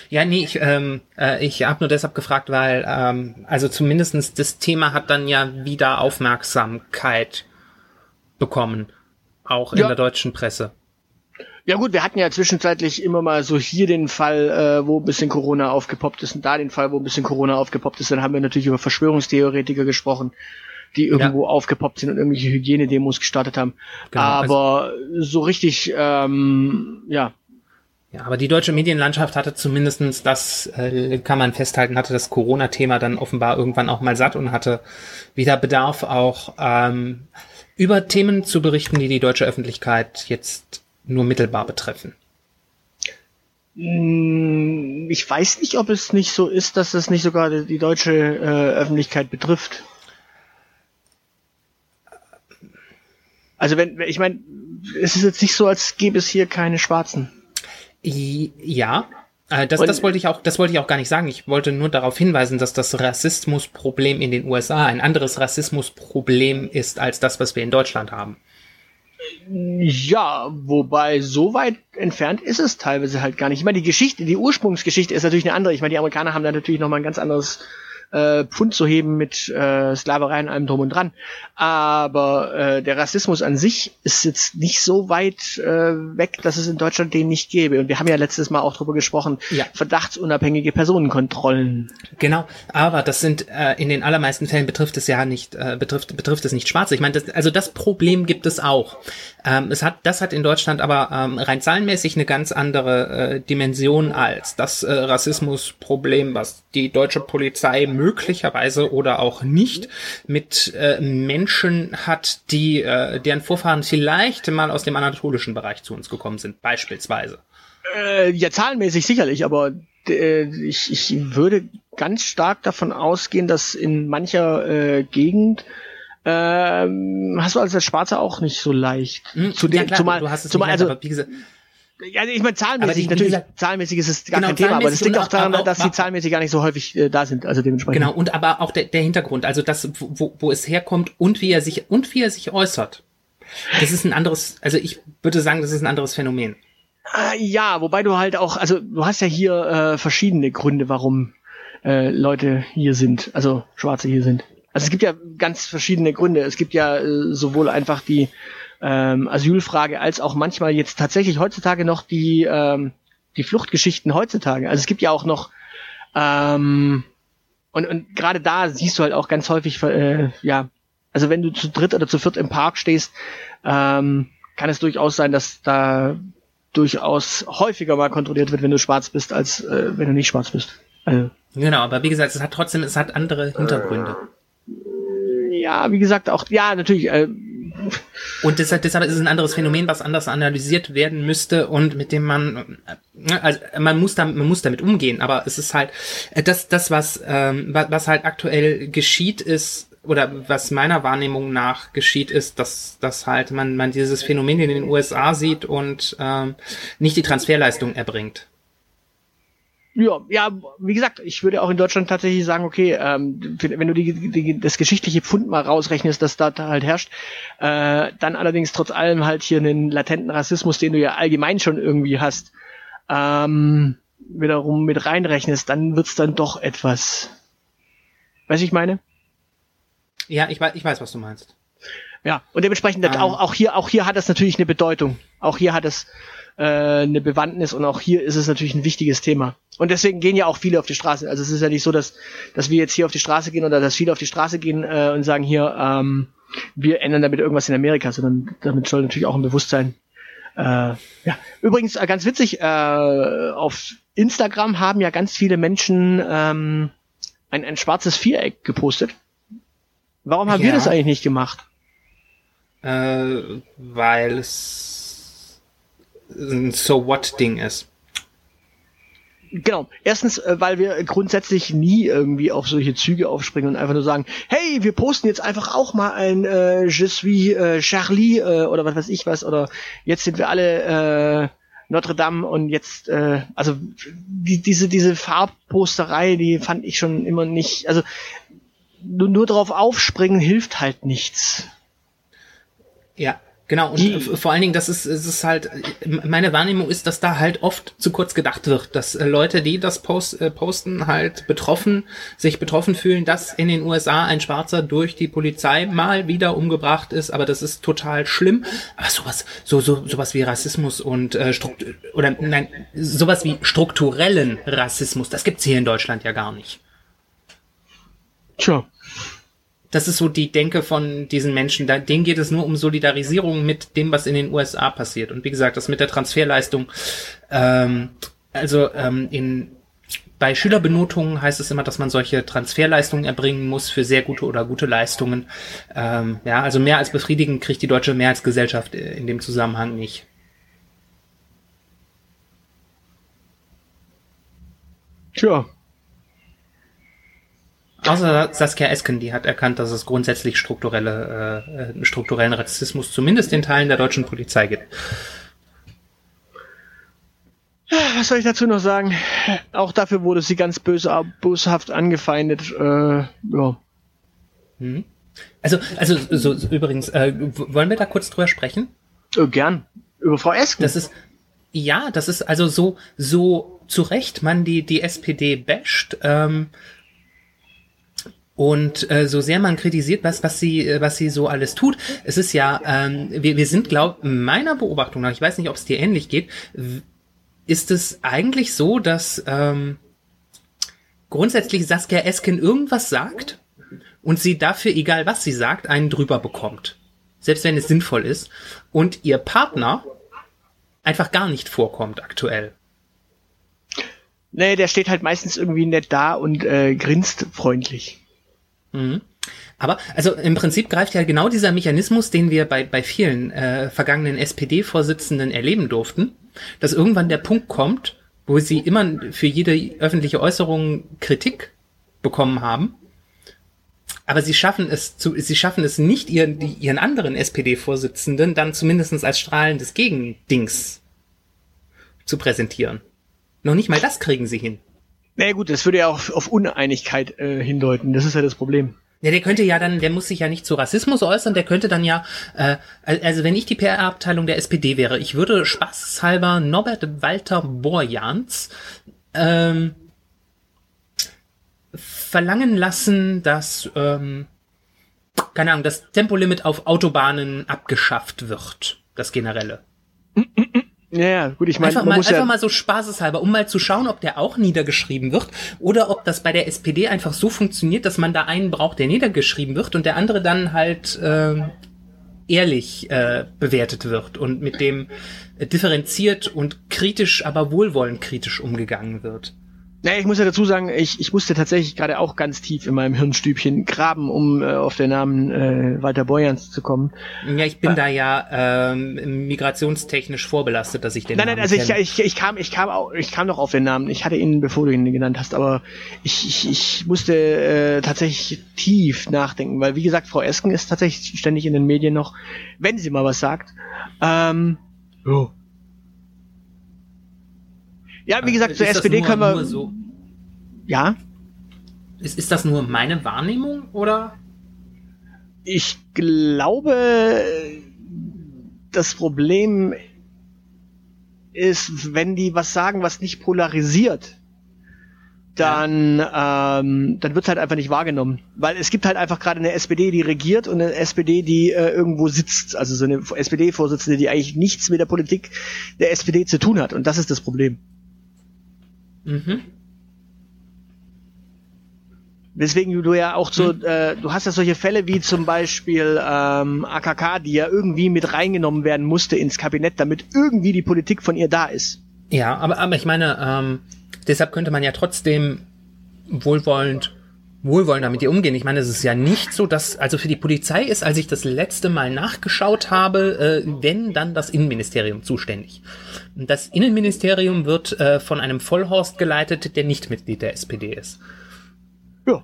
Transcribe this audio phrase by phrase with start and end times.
[0.10, 4.60] Ja, nee, ich, ähm, äh, ich habe nur deshalb gefragt, weil ähm, also zumindestens das
[4.60, 7.46] Thema hat dann ja wieder Aufmerksamkeit
[8.40, 8.88] bekommen,
[9.44, 9.88] auch in Ja.
[9.88, 10.72] der deutschen Presse.
[11.68, 15.06] Ja gut, wir hatten ja zwischenzeitlich immer mal so hier den Fall, äh, wo ein
[15.06, 18.10] bisschen Corona aufgepoppt ist und da den Fall, wo ein bisschen Corona aufgepoppt ist.
[18.10, 20.32] Dann haben wir natürlich über Verschwörungstheoretiker gesprochen,
[20.96, 23.74] die irgendwo aufgepoppt sind und irgendwelche Hygienedemos gestartet haben.
[24.12, 27.34] Genau, also- Aber so richtig, ähm, ja,
[28.14, 32.98] Ja, aber die deutsche Medienlandschaft hatte zumindestens das äh, kann man festhalten, hatte das Corona-Thema
[33.00, 34.80] dann offenbar irgendwann auch mal satt und hatte
[35.36, 37.28] wieder Bedarf auch ähm,
[37.76, 42.14] über Themen zu berichten, die die deutsche Öffentlichkeit jetzt nur mittelbar betreffen.
[43.76, 48.14] mh, ich weiß nicht, ob es nicht so ist, dass das nicht sogar die, deutsche
[48.14, 49.84] äh, Öffentlichkeit betrifft.
[53.58, 54.40] Also wenn, ich meine,
[55.02, 57.32] es ist jetzt nicht so, als gäbe es hier keine Schwarzen.
[58.04, 59.08] Ja,
[59.50, 61.28] äh, das, das wollte ich auch, das wollte ich auch gar nicht sagen.
[61.28, 67.00] Ich wollte nur darauf hinweisen, dass das Rassismusproblem in den USA ein anderes Rassismusproblem ist
[67.00, 68.38] als das, was wir in Deutschland haben.
[69.50, 73.60] Ja, wobei so weit entfernt ist es teilweise halt gar nicht.
[73.60, 75.74] Ich meine, die Geschichte, die Ursprungsgeschichte ist natürlich eine andere.
[75.74, 77.60] Ich meine, die Amerikaner haben da natürlich nochmal ein ganz anderes
[78.12, 81.12] äh, Pfund zu heben mit äh, Sklaverei und allem drum und dran.
[81.56, 86.68] Aber äh, der Rassismus an sich ist jetzt nicht so weit äh, weg, dass es
[86.68, 87.80] in Deutschland den nicht gäbe.
[87.80, 89.66] Und wir haben ja letztes Mal auch drüber gesprochen, Ja.
[89.74, 91.92] verdachtsunabhängige Personenkontrollen.
[92.20, 96.16] Genau, aber das sind äh, in den allermeisten Fällen betrifft es ja nicht äh, betrifft
[96.16, 96.96] betrifft es nicht Schwarze.
[96.96, 98.98] Ich meine, das, also das Problem gibt es auch.
[99.46, 103.40] Ähm, es hat das hat in Deutschland aber ähm, rein zahlenmäßig eine ganz andere äh,
[103.40, 109.90] Dimension als das äh, Rassismusproblem, was die deutsche Polizei möglicherweise oder auch nicht
[110.28, 115.94] mit äh, Menschen hat, die äh, deren Vorfahren vielleicht mal aus dem anatolischen Bereich zu
[115.94, 117.40] uns gekommen sind, beispielsweise.
[117.96, 119.74] Äh, ja, zahlenmäßig sicherlich, aber
[120.08, 125.66] äh, ich, ich würde ganz stark davon ausgehen, dass in mancher äh, Gegend
[126.30, 129.34] ähm, hast du als Schwarze auch nicht so leicht.
[129.34, 131.30] Hm, Zu ja, den, klar, zumal, du hast es zumal, nicht also, aber wie gesagt,
[132.12, 134.90] ja, ich meine zahlenmäßig, die- natürlich, gesagt- zahlenmäßig ist es gar Genau, kein Thema, aber
[134.90, 137.46] das zahlenmäßig liegt auch daran, dass die zahlenmäßig gar nicht so häufig äh, da sind,
[137.46, 138.02] also dementsprechend.
[138.02, 141.52] Genau, und aber auch der, der Hintergrund, also das, wo, wo es herkommt und wie
[141.52, 143.04] er sich und wie er sich äußert.
[143.80, 146.56] Das ist ein anderes, also ich würde sagen, das ist ein anderes Phänomen.
[147.06, 149.54] Ah, ja, wobei du halt auch, also du hast ja hier
[149.94, 151.34] äh, verschiedene Gründe, warum
[151.86, 154.44] äh, Leute hier sind, also Schwarze hier sind.
[154.74, 156.42] Also es gibt ja ganz verschiedene Gründe.
[156.42, 158.28] Es gibt ja äh, sowohl einfach die
[158.82, 162.92] ähm, Asylfrage als auch manchmal jetzt tatsächlich heutzutage noch die ähm,
[163.36, 164.70] die Fluchtgeschichten heutzutage.
[164.70, 165.52] Also es gibt ja auch noch
[166.16, 167.04] ähm,
[167.72, 170.70] und, und gerade da siehst du halt auch ganz häufig, äh, ja,
[171.14, 173.14] also wenn du zu dritt oder zu viert im Park stehst,
[173.64, 176.16] ähm, kann es durchaus sein, dass da
[176.74, 180.52] durchaus häufiger mal kontrolliert wird, wenn du schwarz bist, als äh, wenn du nicht schwarz
[180.52, 180.80] bist.
[181.06, 184.16] Also, Genau, aber wie gesagt, es hat trotzdem, es hat andere Hintergründe.
[185.52, 187.28] ja, wie gesagt, auch, ja, natürlich, äh,
[188.44, 192.12] Und deshalb, deshalb ist es ein anderes Phänomen, was anders analysiert werden müsste und mit
[192.12, 195.90] dem man, äh, also man muss, da, man muss damit umgehen, aber es ist halt,
[196.32, 201.52] äh, das, das was, ähm, wa- was halt aktuell geschieht, ist, oder was meiner Wahrnehmung
[201.52, 206.16] nach geschieht, ist, dass, dass halt man, man dieses Phänomen in den USA sieht und
[206.20, 206.56] ähm,
[207.00, 208.48] nicht die Transferleistung erbringt.
[209.98, 213.96] Ja, ja, wie gesagt, ich würde auch in Deutschland tatsächlich sagen, okay, ähm, wenn du
[213.96, 217.10] die, die, das geschichtliche Pfund mal rausrechnest, das da halt herrscht,
[217.58, 221.80] äh, dann allerdings trotz allem halt hier einen latenten Rassismus, den du ja allgemein schon
[221.80, 222.52] irgendwie hast,
[223.10, 227.32] ähm, wiederum mit reinrechnest, dann wird's dann doch etwas.
[228.50, 229.00] Weißt du, ich meine?
[230.28, 231.56] Ja, ich weiß, ich weiß, was du meinst.
[232.24, 233.16] Ja, und dementsprechend Ähm.
[233.16, 235.18] auch, auch hier, auch hier hat das natürlich eine Bedeutung.
[235.40, 236.06] Auch hier hat es
[236.58, 239.56] äh, eine Bewandtnis und auch hier ist es natürlich ein wichtiges Thema.
[239.78, 241.30] Und deswegen gehen ja auch viele auf die Straße.
[241.30, 242.16] Also es ist ja nicht so, dass,
[242.56, 244.84] dass wir jetzt hier auf die Straße gehen oder dass viele auf die Straße gehen
[244.84, 246.28] äh, und sagen hier, ähm,
[246.76, 249.94] wir ändern damit irgendwas in Amerika, sondern damit soll natürlich auch ein Bewusstsein.
[250.56, 256.90] Äh, ja, übrigens äh, ganz witzig, äh, auf Instagram haben ja ganz viele Menschen ähm,
[257.52, 259.12] ein, ein schwarzes Viereck gepostet.
[260.24, 260.76] Warum haben wir Ja.
[260.76, 261.60] das eigentlich nicht gemacht?
[262.82, 264.97] Äh, weil es
[266.30, 267.88] ein So What Ding ist.
[269.52, 269.88] Genau.
[270.04, 274.26] Erstens, äh, weil wir grundsätzlich nie irgendwie auf solche Züge aufspringen und einfach nur sagen,
[274.50, 278.84] hey, wir posten jetzt einfach auch mal ein äh, Je suis äh, Charlie äh, oder
[278.84, 279.70] was weiß ich was oder
[280.04, 281.48] jetzt sind wir alle äh,
[281.90, 287.46] Notre Dame und jetzt, äh, also die, diese, diese Farbposterei, die fand ich schon immer
[287.46, 288.02] nicht, also
[289.02, 291.64] nur, nur drauf aufspringen hilft halt nichts.
[293.16, 293.40] Ja,
[293.70, 295.70] Genau, und die, vor allen Dingen, das ist, es ist halt,
[296.06, 299.78] meine Wahrnehmung ist, dass da halt oft zu kurz gedacht wird, dass äh, Leute, die
[299.78, 302.06] das post, äh, posten, halt betroffen,
[302.38, 307.12] sich betroffen fühlen, dass in den USA ein Schwarzer durch die Polizei mal wieder umgebracht
[307.12, 308.64] ist, aber das ist total schlimm.
[308.96, 314.60] Aber sowas, so, so, sowas wie Rassismus und äh, Struktur, oder nein, sowas wie strukturellen
[314.66, 316.80] Rassismus, das gibt's hier in Deutschland ja gar nicht.
[318.58, 318.86] Tja
[319.92, 321.88] das ist so die Denke von diesen Menschen.
[321.88, 325.32] Da, denen geht es nur um Solidarisierung mit dem, was in den USA passiert.
[325.32, 326.88] Und wie gesagt, das mit der Transferleistung,
[327.50, 328.10] ähm,
[328.54, 329.72] also ähm, in
[330.40, 334.66] bei Schülerbenotungen heißt es immer, dass man solche Transferleistungen erbringen muss für sehr gute oder
[334.66, 335.48] gute Leistungen.
[335.96, 340.28] Ähm, ja, also mehr als befriedigend kriegt die deutsche Mehrheitsgesellschaft in dem Zusammenhang nicht.
[345.34, 345.66] Tja,
[348.08, 353.62] Außer Saskia Esken, die hat erkannt, dass es grundsätzlich strukturelle, äh, strukturellen Rassismus zumindest in
[353.62, 354.84] Teilen der deutschen Polizei gibt.
[357.90, 359.16] Was soll ich dazu noch sagen?
[359.72, 362.72] Auch dafür wurde sie ganz böse, boshaft angefeindet.
[362.72, 363.78] Äh, ja.
[364.80, 365.06] Hm.
[365.62, 368.90] Also, also so, so, übrigens, äh, wollen wir da kurz drüber sprechen?
[369.38, 369.86] Äh, gern.
[370.20, 370.84] Über Frau Esken.
[370.84, 371.12] Das ist
[371.72, 376.18] ja, das ist also so so zu Recht man die die SPD basht.
[376.22, 376.68] Ähm,
[378.58, 381.96] und äh, so sehr man kritisiert, was, was sie, äh, was sie so alles tut,
[382.26, 385.76] es ist ja, ähm, wir, wir sind, glaub, meiner Beobachtung nach, ich weiß nicht, ob
[385.76, 386.50] es dir ähnlich geht,
[387.68, 390.00] ist es eigentlich so, dass ähm,
[391.30, 393.60] grundsätzlich Saskia Esken irgendwas sagt
[394.24, 396.98] und sie dafür, egal was sie sagt, einen drüber bekommt.
[397.40, 398.50] Selbst wenn es sinnvoll ist.
[398.92, 400.04] Und ihr Partner
[401.04, 402.74] einfach gar nicht vorkommt aktuell.
[404.52, 408.27] Nee, der steht halt meistens irgendwie nett da und äh, grinst freundlich.
[408.98, 409.22] Mhm.
[409.78, 413.90] Aber also im Prinzip greift ja genau dieser Mechanismus, den wir bei, bei vielen äh,
[413.90, 416.34] vergangenen SPD-Vorsitzenden erleben durften,
[416.80, 421.72] dass irgendwann der Punkt kommt, wo sie immer für jede öffentliche Äußerung Kritik
[422.22, 422.96] bekommen haben.
[424.26, 429.24] Aber sie schaffen es zu, sie schaffen es nicht, ihren, ihren anderen SPD-Vorsitzenden dann zumindest
[429.24, 431.02] als strahlendes Gegendings
[432.26, 433.02] zu präsentieren.
[433.64, 434.80] Noch nicht mal das kriegen sie hin.
[435.38, 438.12] Naja gut, das würde ja auch auf Uneinigkeit äh, hindeuten.
[438.12, 438.96] Das ist ja das Problem.
[439.22, 441.88] Ja, der könnte ja dann, der muss sich ja nicht zu Rassismus äußern, der könnte
[441.88, 442.24] dann ja,
[442.56, 448.70] äh, also wenn ich die PR-Abteilung der SPD wäre, ich würde spaßhalber Norbert Walter Borjans
[449.34, 449.96] ähm,
[451.94, 454.46] verlangen lassen, dass, ähm,
[455.56, 459.84] keine Ahnung, das Tempolimit auf Autobahnen abgeschafft wird, das generelle.
[461.18, 463.80] Ja, ja, gut, ich meine, einfach, mal, einfach ja mal so spaßeshalber, um mal zu
[463.80, 465.48] schauen, ob der auch niedergeschrieben wird
[465.80, 469.08] oder ob das bei der SPD einfach so funktioniert, dass man da einen braucht, der
[469.08, 471.56] niedergeschrieben wird und der andere dann halt äh,
[472.48, 475.08] ehrlich äh, bewertet wird und mit dem
[475.60, 479.56] differenziert und kritisch, aber wohlwollend kritisch umgegangen wird.
[480.04, 482.94] Naja, ich muss ja dazu sagen, ich, ich musste tatsächlich gerade auch ganz tief in
[482.94, 487.12] meinem Hirnstübchen graben, um äh, auf den Namen äh, Walter Borjans zu kommen.
[487.48, 491.80] Ja, ich bin äh, da ja ähm, migrationstechnisch vorbelastet, dass ich den nein, Namen Nein,
[491.80, 494.08] also ich, ich, ich kam, ich kam auch, ich kam noch auf den Namen.
[494.10, 495.82] Ich hatte ihn, bevor du ihn genannt hast, aber
[496.22, 501.40] ich, ich, ich musste äh, tatsächlich tief nachdenken, weil wie gesagt, Frau Esken ist tatsächlich
[501.40, 502.36] ständig in den Medien noch,
[502.78, 503.74] wenn sie mal was sagt.
[504.22, 504.78] Ähm,
[505.26, 505.50] oh
[508.28, 509.66] ja, wie gesagt, zur SPD nur, können wir.
[509.66, 509.94] So?
[510.86, 511.16] Ja.
[512.20, 514.34] Ist, ist das nur meine Wahrnehmung oder?
[515.64, 517.54] Ich glaube,
[518.92, 519.94] das Problem
[521.54, 524.38] ist, wenn die was sagen, was nicht polarisiert,
[525.56, 526.80] dann, ja.
[526.80, 528.40] ähm, dann wird halt einfach nicht wahrgenommen.
[528.56, 531.90] Weil es gibt halt einfach gerade eine SPD, die regiert und eine SPD, die äh,
[531.90, 532.76] irgendwo sitzt.
[532.76, 535.50] Also so eine SPD-Vorsitzende, die eigentlich nichts mit der Politik
[536.00, 536.94] der SPD zu tun hat.
[536.94, 537.80] Und das ist das Problem.
[539.28, 539.62] Mhm.
[542.56, 543.84] Deswegen du ja auch so, mhm.
[543.84, 548.34] äh, du hast ja solche Fälle wie zum Beispiel ähm, AKK, die ja irgendwie mit
[548.34, 552.02] reingenommen werden musste ins Kabinett, damit irgendwie die Politik von ihr da ist.
[552.32, 553.80] Ja, aber, aber ich meine, ähm,
[554.28, 555.60] deshalb könnte man ja trotzdem
[556.30, 557.14] wohlwollend
[557.64, 558.56] wohlwollender mit ihr umgehen.
[558.56, 561.28] Ich meine, es ist ja nicht so, dass, also für die Polizei ist, als ich
[561.28, 565.82] das letzte Mal nachgeschaut habe, äh, wenn dann das Innenministerium zuständig.
[566.46, 571.20] Das Innenministerium wird äh, von einem Vollhorst geleitet, der nicht Mitglied der SPD ist.
[572.28, 572.44] Ja.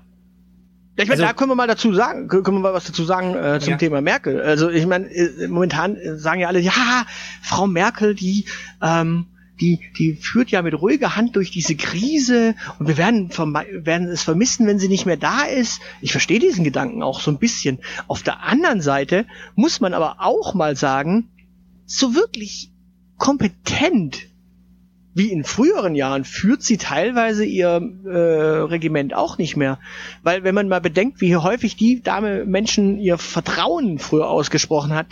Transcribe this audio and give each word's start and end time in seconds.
Ich 0.95 1.07
meine, 1.07 1.11
Also- 1.11 1.23
da 1.23 1.33
können 1.33 1.51
wir 1.51 1.55
mal 1.55 1.67
dazu 1.67 1.93
sagen, 1.93 2.27
können 2.27 2.45
wir 2.57 2.59
mal 2.59 2.73
was 2.73 2.85
dazu 2.85 3.03
sagen 3.03 3.35
äh, 3.35 3.59
zum 3.59 3.71
Ja. 3.71 3.77
Thema 3.77 4.01
Merkel. 4.01 4.41
Also 4.41 4.69
ich 4.69 4.85
meine, 4.87 5.07
äh, 5.13 5.47
momentan 5.47 5.97
sagen 6.17 6.41
ja 6.41 6.47
alle, 6.47 6.59
ja, 6.59 7.05
Frau 7.43 7.67
Merkel, 7.67 8.15
die, 8.15 8.45
ähm, 8.81 9.27
die, 9.61 9.79
die 9.99 10.15
führt 10.15 10.49
ja 10.49 10.63
mit 10.63 10.73
ruhiger 10.73 11.15
Hand 11.15 11.35
durch 11.35 11.51
diese 11.51 11.75
Krise 11.75 12.55
und 12.79 12.87
wir 12.87 12.97
werden, 12.97 13.29
werden 13.29 14.07
es 14.07 14.23
vermissen, 14.23 14.65
wenn 14.65 14.79
sie 14.79 14.87
nicht 14.89 15.05
mehr 15.05 15.17
da 15.17 15.43
ist. 15.43 15.79
Ich 16.01 16.11
verstehe 16.11 16.39
diesen 16.39 16.63
Gedanken 16.63 17.03
auch 17.03 17.19
so 17.21 17.29
ein 17.29 17.37
bisschen. 17.37 17.77
Auf 18.07 18.23
der 18.23 18.41
anderen 18.41 18.81
Seite 18.81 19.25
muss 19.55 19.79
man 19.79 19.93
aber 19.93 20.15
auch 20.19 20.55
mal 20.55 20.75
sagen, 20.75 21.29
so 21.85 22.15
wirklich 22.15 22.71
kompetent 23.23 24.27
wie 25.13 25.31
in 25.31 25.45
früheren 25.45 25.95
Jahren 25.95 26.25
führt 26.25 26.61
sie 26.61 26.75
teilweise 26.75 27.45
ihr 27.45 27.81
äh, 28.03 28.09
Regiment 28.09 29.13
auch 29.13 29.37
nicht 29.37 29.55
mehr. 29.55 29.79
Weil 30.23 30.43
wenn 30.43 30.53
man 30.53 30.67
mal 30.67 30.81
bedenkt, 30.81 31.21
wie 31.21 31.37
häufig 31.37 31.77
die 31.77 32.01
Dame 32.01 32.43
Menschen 32.43 32.99
ihr 32.99 33.17
Vertrauen 33.17 33.97
früher 33.97 34.29
ausgesprochen 34.29 34.93
hat 34.93 35.07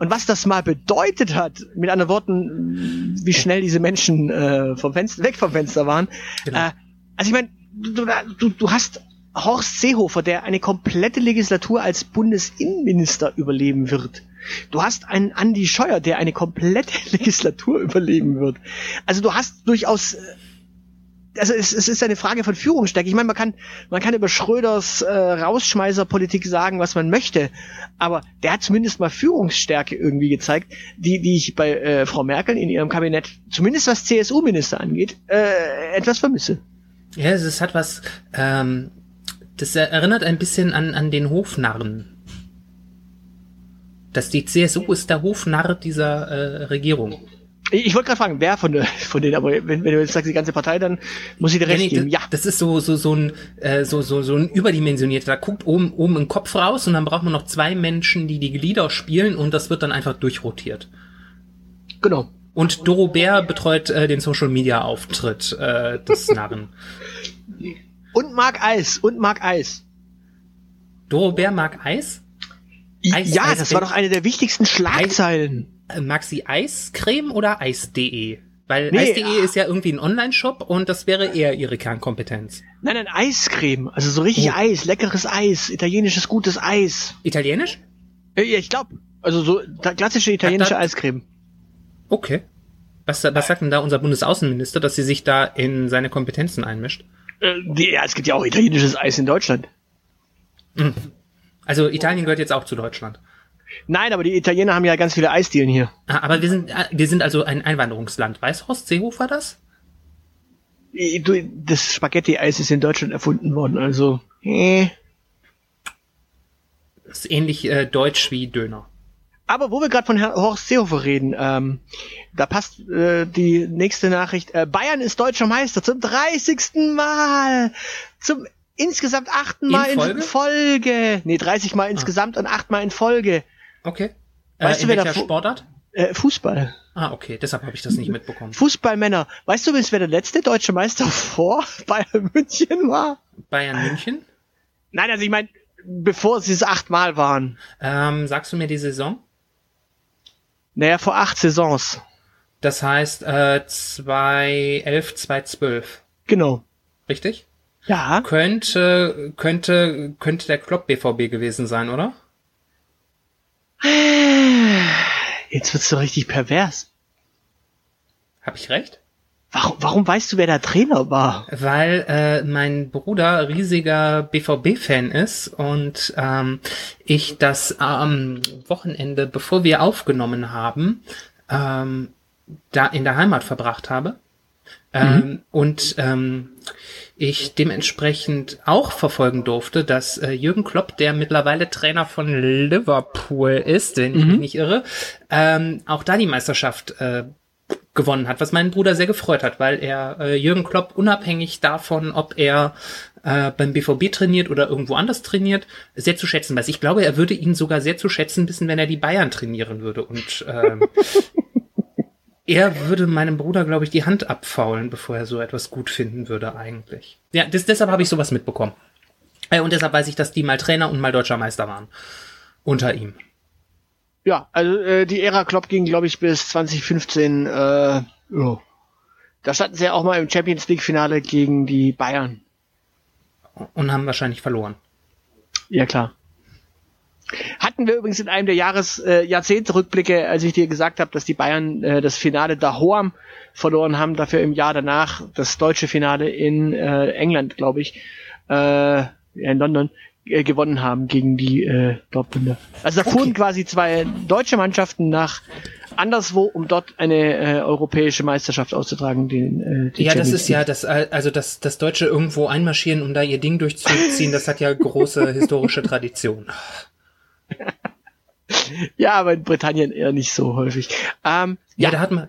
und 0.00 0.10
was 0.10 0.26
das 0.26 0.46
mal 0.46 0.64
bedeutet 0.64 1.36
hat, 1.36 1.64
mit 1.76 1.90
anderen 1.90 2.08
Worten, 2.08 3.20
wie 3.22 3.32
schnell 3.32 3.60
diese 3.60 3.78
Menschen 3.78 4.30
äh, 4.30 4.76
vom 4.76 4.92
Fenster, 4.92 5.22
weg 5.22 5.36
vom 5.36 5.52
Fenster 5.52 5.86
waren. 5.86 6.08
Genau. 6.44 6.58
Äh, 6.58 6.70
also 7.16 7.28
ich 7.28 7.32
meine, 7.32 7.50
du, 7.72 8.04
du, 8.36 8.48
du 8.48 8.70
hast 8.72 9.00
Horst 9.32 9.80
Seehofer, 9.80 10.22
der 10.22 10.42
eine 10.42 10.58
komplette 10.58 11.20
Legislatur 11.20 11.82
als 11.82 12.02
Bundesinnenminister 12.02 13.32
überleben 13.36 13.92
wird. 13.92 14.24
Du 14.70 14.82
hast 14.82 15.08
einen 15.08 15.30
Andy 15.30 15.66
Scheuer, 15.66 16.00
der 16.00 16.18
eine 16.18 16.32
komplette 16.32 16.92
Legislatur 17.10 17.80
überleben 17.80 18.40
wird. 18.40 18.56
Also 19.06 19.20
du 19.20 19.34
hast 19.34 19.66
durchaus, 19.66 20.14
äh, 20.14 20.18
also 21.38 21.52
es, 21.52 21.72
es 21.72 21.88
ist 21.88 22.02
eine 22.02 22.16
Frage 22.16 22.44
von 22.44 22.54
Führungsstärke. 22.54 23.08
Ich 23.08 23.14
meine, 23.14 23.26
man 23.26 23.36
kann, 23.36 23.54
man 23.90 24.00
kann 24.00 24.14
über 24.14 24.28
Schröders 24.28 25.02
äh, 25.02 25.12
Rausschmeißerpolitik 25.12 26.46
sagen, 26.46 26.78
was 26.78 26.94
man 26.94 27.10
möchte, 27.10 27.50
aber 27.98 28.22
der 28.42 28.52
hat 28.52 28.62
zumindest 28.62 29.00
mal 29.00 29.10
Führungsstärke 29.10 29.96
irgendwie 29.96 30.28
gezeigt, 30.28 30.72
die, 30.96 31.20
die 31.20 31.36
ich 31.36 31.54
bei 31.54 31.72
äh, 31.72 32.06
Frau 32.06 32.24
Merkel 32.24 32.56
in 32.56 32.68
ihrem 32.68 32.88
Kabinett, 32.88 33.30
zumindest 33.50 33.86
was 33.86 34.04
CSU-Minister 34.04 34.80
angeht, 34.80 35.16
äh, 35.26 35.96
etwas 35.96 36.18
vermisse. 36.18 36.58
Ja, 37.16 37.30
es 37.30 37.60
hat 37.60 37.74
was, 37.74 38.02
ähm, 38.32 38.90
das 39.56 39.76
erinnert 39.76 40.24
ein 40.24 40.38
bisschen 40.38 40.72
an, 40.72 40.94
an 40.94 41.10
den 41.10 41.30
Hofnarren. 41.30 42.13
Dass 44.14 44.30
die 44.30 44.46
CSU 44.46 44.90
ist 44.92 45.10
der 45.10 45.20
Hofnarr 45.20 45.74
dieser 45.74 46.28
äh, 46.28 46.64
Regierung. 46.64 47.20
Ich, 47.70 47.94
wollte 47.94 48.08
gerade 48.08 48.18
fragen, 48.18 48.40
wer 48.40 48.56
von, 48.56 48.74
von 48.98 49.22
denen, 49.22 49.34
aber 49.34 49.50
wenn, 49.50 49.66
wenn 49.66 49.82
du 49.82 49.98
jetzt 49.98 50.12
sagst, 50.12 50.28
die 50.28 50.34
ganze 50.34 50.52
Partei, 50.52 50.78
dann 50.78 50.98
muss 51.38 51.52
ich 51.52 51.58
dir 51.58 51.66
recht 51.66 51.80
nee, 51.80 51.88
geben. 51.88 52.08
Ja, 52.08 52.20
Das 52.30 52.46
ist 52.46 52.58
so, 52.58 52.78
so, 52.78 52.94
so 52.96 53.14
ein, 53.14 53.32
äh, 53.56 53.84
so, 53.84 54.02
so, 54.02 54.22
so 54.22 54.36
ein 54.36 54.48
überdimensionierter. 54.48 55.26
Da 55.26 55.36
guckt 55.36 55.66
oben, 55.66 55.92
oben 55.92 56.16
ein 56.16 56.28
Kopf 56.28 56.54
raus 56.54 56.86
und 56.86 56.92
dann 56.92 57.04
braucht 57.04 57.24
man 57.24 57.32
noch 57.32 57.46
zwei 57.46 57.74
Menschen, 57.74 58.28
die 58.28 58.38
die 58.38 58.52
Glieder 58.52 58.90
spielen 58.90 59.36
und 59.36 59.52
das 59.52 59.70
wird 59.70 59.82
dann 59.82 59.92
einfach 59.92 60.14
durchrotiert. 60.14 60.88
genau. 62.00 62.30
Und 62.52 62.86
Doro 62.86 63.08
Bär 63.08 63.42
betreut 63.42 63.90
äh, 63.90 64.06
den 64.06 64.20
Social 64.20 64.48
Media 64.48 64.82
Auftritt 64.82 65.56
äh, 65.58 65.98
des 65.98 66.28
Narren. 66.34 66.68
Und 68.12 68.32
Mark 68.32 68.62
Eis, 68.62 68.98
und 68.98 69.18
Mark 69.18 69.42
Eis. 69.42 69.84
Doro 71.08 71.32
Bär 71.32 71.50
mag 71.50 71.84
Eis? 71.84 72.23
Eis, 73.12 73.34
ja, 73.34 73.44
Eis, 73.44 73.58
das 73.58 73.72
war 73.74 73.82
Eis. 73.82 73.88
doch 73.88 73.94
eine 73.94 74.08
der 74.08 74.24
wichtigsten 74.24 74.66
Schlagzeilen. 74.66 75.84
Äh, 75.88 76.00
Mag 76.00 76.22
sie 76.22 76.46
Eiscreme 76.46 77.30
oder 77.30 77.60
Eis.de? 77.60 78.38
Weil 78.66 78.90
Nee, 78.90 78.98
Eis.de 78.98 79.24
ah. 79.24 79.44
ist 79.44 79.54
ja 79.56 79.64
irgendwie 79.66 79.92
ein 79.92 79.98
Online-Shop 79.98 80.62
und 80.66 80.88
das 80.88 81.06
wäre 81.06 81.34
eher 81.34 81.54
ihre 81.54 81.76
Kernkompetenz. 81.76 82.62
Nein, 82.80 82.94
nein, 82.94 83.06
Eiscreme. 83.12 83.88
Also 83.88 84.10
so 84.10 84.22
richtig 84.22 84.48
Oh. 84.50 84.54
Eis, 84.56 84.84
leckeres 84.86 85.26
Eis, 85.26 85.68
italienisches 85.68 86.28
gutes 86.28 86.56
Eis. 86.56 87.14
Italienisch? 87.22 87.78
Äh, 88.36 88.44
ja, 88.44 88.58
ich 88.58 88.70
glaube, 88.70 88.98
also 89.20 89.42
so 89.42 89.60
klassische 89.96 90.32
italienische 90.32 90.76
Eiscreme. 90.78 91.22
Okay. 92.08 92.42
Was, 93.06 93.22
was 93.22 93.46
sagt 93.46 93.60
denn 93.60 93.70
da 93.70 93.80
unser 93.80 93.98
Bundesaußenminister, 93.98 94.80
dass 94.80 94.94
sie 94.94 95.02
sich 95.02 95.24
da 95.24 95.44
in 95.44 95.90
seine 95.90 96.08
Kompetenzen 96.08 96.64
einmischt? 96.64 97.04
Äh, 97.40 97.56
ja, 97.76 98.02
es 98.04 98.14
gibt 98.14 98.26
ja 98.26 98.34
auch 98.34 98.46
italienisches 98.46 98.96
Eis 98.96 99.18
in 99.18 99.26
Deutschland. 99.26 99.68
Also 101.66 101.88
Italien 101.88 102.24
gehört 102.24 102.38
jetzt 102.38 102.52
auch 102.52 102.64
zu 102.64 102.76
Deutschland. 102.76 103.20
Nein, 103.86 104.12
aber 104.12 104.24
die 104.24 104.36
Italiener 104.36 104.74
haben 104.74 104.84
ja 104.84 104.96
ganz 104.96 105.14
viele 105.14 105.30
Eisdielen 105.30 105.68
hier. 105.68 105.90
Ah, 106.06 106.20
aber 106.20 106.42
wir 106.42 106.48
sind, 106.48 106.74
ah, 106.74 106.86
wir 106.90 107.08
sind 107.08 107.22
also 107.22 107.44
ein 107.44 107.62
Einwanderungsland. 107.62 108.40
Weiß 108.40 108.68
Horst 108.68 108.88
Seehofer 108.88 109.26
das? 109.26 109.58
Äh, 110.92 111.22
das 111.64 111.94
Spaghetti-Eis 111.94 112.60
ist 112.60 112.70
in 112.70 112.80
Deutschland 112.80 113.12
erfunden 113.12 113.54
worden, 113.54 113.78
also. 113.78 114.20
Äh. 114.42 114.88
ist 117.04 117.30
ähnlich 117.30 117.64
äh, 117.68 117.86
deutsch 117.86 118.30
wie 118.30 118.46
Döner. 118.46 118.88
Aber 119.46 119.70
wo 119.70 119.80
wir 119.80 119.90
gerade 119.90 120.06
von 120.06 120.16
Herrn 120.16 120.34
Horst 120.34 120.68
Seehofer 120.68 121.04
reden, 121.04 121.34
ähm, 121.38 121.80
da 122.34 122.46
passt 122.46 122.80
äh, 122.88 123.26
die 123.26 123.66
nächste 123.68 124.08
Nachricht. 124.08 124.54
Äh, 124.54 124.66
Bayern 124.66 125.00
ist 125.00 125.20
deutscher 125.20 125.46
Meister 125.46 125.82
zum 125.82 126.00
30. 126.00 126.94
Mal. 126.94 127.72
Zum 128.20 128.46
insgesamt 128.76 129.28
achten 129.28 129.66
In 129.66 129.72
Mal 129.72 129.90
in 129.90 129.98
Folge? 129.98 130.22
Folge. 130.22 131.22
Nee, 131.24 131.38
30 131.38 131.74
Mal 131.74 131.90
insgesamt 131.90 132.36
und 132.36 132.46
acht 132.46 132.70
Mal 132.70 132.82
in 132.82 132.90
Folge. 132.90 133.44
Okay. 133.82 134.14
Weißt 134.58 134.80
äh, 134.80 134.82
du, 134.82 134.88
wer 134.88 134.96
welcher 134.98 135.12
da 135.12 135.20
Sportart? 135.20 135.64
Äh, 135.92 136.14
Fußball. 136.14 136.74
Ah, 136.94 137.12
okay, 137.12 137.38
deshalb 137.38 137.62
habe 137.64 137.74
ich 137.74 137.82
das 137.82 137.94
nicht 137.94 138.08
mitbekommen. 138.08 138.52
Fußballmänner. 138.52 139.26
Weißt 139.46 139.66
du, 139.66 139.74
wer 139.74 139.98
der 139.98 140.08
letzte 140.08 140.40
deutsche 140.42 140.72
Meister 140.72 141.06
vor 141.06 141.64
Bayern 141.86 142.30
München 142.32 142.88
war? 142.88 143.18
Bayern 143.50 143.82
München. 143.82 144.24
Nein, 144.92 145.10
also 145.10 145.22
ich 145.24 145.30
meine, 145.30 145.48
bevor 145.84 146.40
sie 146.40 146.52
es 146.52 146.62
achtmal 146.62 147.16
waren. 147.16 147.58
Ähm, 147.80 148.28
sagst 148.28 148.52
du 148.52 148.56
mir 148.56 148.68
die 148.68 148.78
Saison? 148.78 149.18
Naja, 150.74 150.98
vor 150.98 151.16
acht 151.16 151.36
Saisons. 151.36 152.00
Das 152.60 152.82
heißt 152.82 153.22
äh, 153.22 153.64
2011, 153.66 155.14
2012. 155.14 156.02
Genau. 156.26 156.64
Richtig? 157.08 157.46
Ja. 157.86 158.22
Könnte, 158.22 159.32
könnte, 159.36 160.14
könnte 160.18 160.46
der 160.46 160.58
Klopp 160.58 160.86
BVB 160.86 161.30
gewesen 161.30 161.66
sein, 161.66 161.90
oder? 161.90 162.12
Jetzt 165.50 165.74
wird's 165.74 165.90
doch 165.90 166.00
richtig 166.00 166.26
pervers. 166.26 166.90
Habe 168.42 168.56
ich 168.56 168.70
recht? 168.70 169.00
Warum, 169.52 169.76
warum 169.78 170.06
weißt 170.06 170.32
du, 170.32 170.36
wer 170.36 170.48
der 170.48 170.60
Trainer 170.60 171.10
war? 171.10 171.46
Weil 171.50 172.04
äh, 172.08 172.42
mein 172.42 172.90
Bruder 172.90 173.48
riesiger 173.48 174.24
BVB-Fan 174.24 175.12
ist 175.12 175.46
und 175.48 176.12
ähm, 176.16 176.58
ich 177.04 177.38
das 177.38 177.78
am 177.78 178.40
Wochenende, 178.66 179.28
bevor 179.28 179.62
wir 179.62 179.80
aufgenommen 179.80 180.50
haben, 180.50 181.04
ähm, 181.48 182.08
da 182.72 182.86
in 182.86 183.04
der 183.04 183.16
Heimat 183.16 183.44
verbracht 183.44 183.90
habe. 183.90 184.16
Ähm, 184.92 185.42
und 185.52 185.94
ähm, 185.98 186.50
ich 187.16 187.54
dementsprechend 187.54 188.58
auch 188.64 188.92
verfolgen 188.92 189.44
durfte, 189.44 189.84
dass 189.84 190.18
äh, 190.18 190.30
Jürgen 190.32 190.64
Klopp, 190.64 190.96
der 190.96 191.12
mittlerweile 191.12 191.70
Trainer 191.70 192.06
von 192.06 192.28
Liverpool 192.28 193.52
ist, 193.52 193.96
wenn 193.96 194.18
ich 194.18 194.24
mich 194.24 194.38
nicht 194.38 194.54
irre, 194.56 194.84
ähm, 195.30 195.82
auch 195.86 196.02
da 196.02 196.16
die 196.16 196.26
Meisterschaft 196.26 197.00
äh, 197.00 197.24
gewonnen 197.94 198.26
hat, 198.26 198.40
was 198.40 198.52
meinen 198.52 198.72
Bruder 198.72 198.94
sehr 198.94 199.06
gefreut 199.06 199.42
hat, 199.42 199.60
weil 199.60 199.82
er 199.82 200.16
äh, 200.18 200.36
Jürgen 200.36 200.64
Klopp 200.64 200.92
unabhängig 200.96 201.60
davon, 201.60 202.10
ob 202.10 202.34
er 202.36 202.74
äh, 203.22 203.52
beim 203.56 203.72
BVB 203.72 204.10
trainiert 204.10 204.50
oder 204.50 204.68
irgendwo 204.68 204.96
anders 204.96 205.22
trainiert, 205.22 205.66
sehr 205.94 206.16
zu 206.16 206.26
schätzen 206.26 206.56
weiß. 206.56 206.68
Ich 206.68 206.80
glaube, 206.80 207.04
er 207.04 207.16
würde 207.16 207.34
ihn 207.34 207.54
sogar 207.54 207.80
sehr 207.80 207.96
zu 207.96 208.08
schätzen 208.08 208.48
wissen, 208.48 208.68
wenn 208.68 208.78
er 208.78 208.86
die 208.86 208.96
Bayern 208.96 209.30
trainieren 209.30 209.80
würde. 209.80 210.04
Und 210.04 210.44
ähm, 210.48 210.82
er 212.46 212.88
würde 212.88 213.06
meinem 213.06 213.36
Bruder, 213.36 213.64
glaube 213.64 213.84
ich, 213.84 213.90
die 213.90 214.04
Hand 214.04 214.28
abfaulen, 214.28 214.90
bevor 214.90 215.16
er 215.16 215.26
so 215.26 215.40
etwas 215.40 215.70
gut 215.70 215.88
finden 215.88 216.28
würde 216.28 216.56
eigentlich. 216.56 217.18
Ja, 217.32 217.46
das, 217.46 217.64
deshalb 217.64 217.90
habe 217.90 218.02
ich 218.02 218.08
sowas 218.08 218.30
mitbekommen. 218.30 218.72
Äh, 219.50 219.60
und 219.60 219.72
deshalb 219.72 219.92
weiß 219.92 220.08
ich, 220.08 220.16
dass 220.16 220.32
die 220.32 220.42
mal 220.42 220.58
Trainer 220.58 220.90
und 220.90 221.00
mal 221.00 221.12
deutscher 221.12 221.36
Meister 221.36 221.68
waren. 221.68 221.88
Unter 222.62 222.94
ihm. 222.94 223.14
Ja, 224.24 224.48
also 224.52 224.78
äh, 224.78 225.06
die 225.06 225.22
Ära 225.22 225.44
Klopp 225.44 225.68
ging, 225.68 225.84
glaube 225.84 226.06
ich, 226.06 226.18
bis 226.18 226.48
2015. 226.48 227.46
Äh, 227.46 227.50
ja. 227.50 228.60
Da 229.42 229.52
standen 229.52 229.76
sie 229.76 229.84
ja 229.84 229.92
auch 229.92 230.04
mal 230.04 230.18
im 230.18 230.30
Champions 230.30 230.66
League 230.68 230.82
Finale 230.82 231.20
gegen 231.20 231.66
die 231.66 231.92
Bayern. 231.92 232.40
Und 233.74 233.92
haben 233.92 234.06
wahrscheinlich 234.06 234.40
verloren. 234.40 234.74
Ja 235.68 235.86
klar. 235.86 236.12
Hatten 237.58 237.86
wir 237.86 237.96
übrigens 237.96 238.20
in 238.20 238.28
einem 238.28 238.46
der 238.46 238.54
Jahres 238.54 238.98
äh, 238.98 239.22
Jahrzehntrückblicke, 239.24 240.28
als 240.28 240.42
ich 240.42 240.52
dir 240.52 240.66
gesagt 240.66 241.00
habe, 241.00 241.10
dass 241.12 241.24
die 241.24 241.34
Bayern 241.34 241.82
äh, 241.82 242.00
das 242.00 242.16
Finale 242.16 242.56
daheim 242.56 243.12
verloren 243.52 243.98
haben, 243.98 244.14
dafür 244.16 244.40
im 244.40 244.52
Jahr 244.52 244.74
danach 244.74 245.22
das 245.34 245.56
deutsche 245.58 245.88
Finale 245.88 246.28
in 246.28 246.72
äh, 246.72 247.12
England, 247.12 247.56
glaube 247.56 247.80
ich. 247.80 248.00
Äh, 248.48 249.04
in 249.36 249.58
London 249.58 249.90
äh, 250.26 250.44
gewonnen 250.44 250.82
haben 250.82 251.08
gegen 251.08 251.36
die 251.36 251.64
äh, 251.64 251.96
Dortmunder. 252.10 252.56
Also 252.82 253.02
da 253.02 253.10
fuhren 253.10 253.30
Okay. 253.30 253.32
quasi 253.34 253.64
zwei 253.64 254.06
deutsche 254.28 254.56
Mannschaften 254.56 255.08
nach 255.08 255.40
anderswo, 255.96 256.42
um 256.42 256.66
dort 256.68 256.94
eine 256.98 257.36
äh, 257.58 257.60
europäische 257.60 258.22
Meisterschaft 258.24 258.74
auszutragen. 258.74 259.28
Den, 259.28 259.60
äh, 259.60 259.90
die 259.96 260.04
Ja, 260.04 260.14
das 260.14 260.32
ist 260.32 260.48
ja 260.48 260.64
das, 260.64 260.84
äh, 260.84 261.08
also 261.10 261.30
das, 261.30 261.60
das 261.60 261.78
Deutsche 261.78 262.06
irgendwo 262.06 262.46
einmarschieren, 262.46 263.02
um 263.02 263.14
da 263.14 263.22
ihr 263.22 263.38
Ding 263.38 263.58
durchzuziehen, 263.58 264.32
das 264.32 264.48
hat 264.48 264.60
ja 264.60 264.72
große 264.72 265.32
historische 265.32 265.82
Tradition. 265.82 266.46
Ja, 268.96 269.12
aber 269.12 269.32
in 269.34 269.42
Britannien 269.42 269.90
eher 269.90 270.12
nicht 270.12 270.32
so 270.32 270.54
häufig. 270.54 270.88
Ähm, 271.24 271.58
Ja, 271.76 271.88
ja, 271.88 271.90
da 271.90 272.00
hat 272.00 272.10
man 272.10 272.28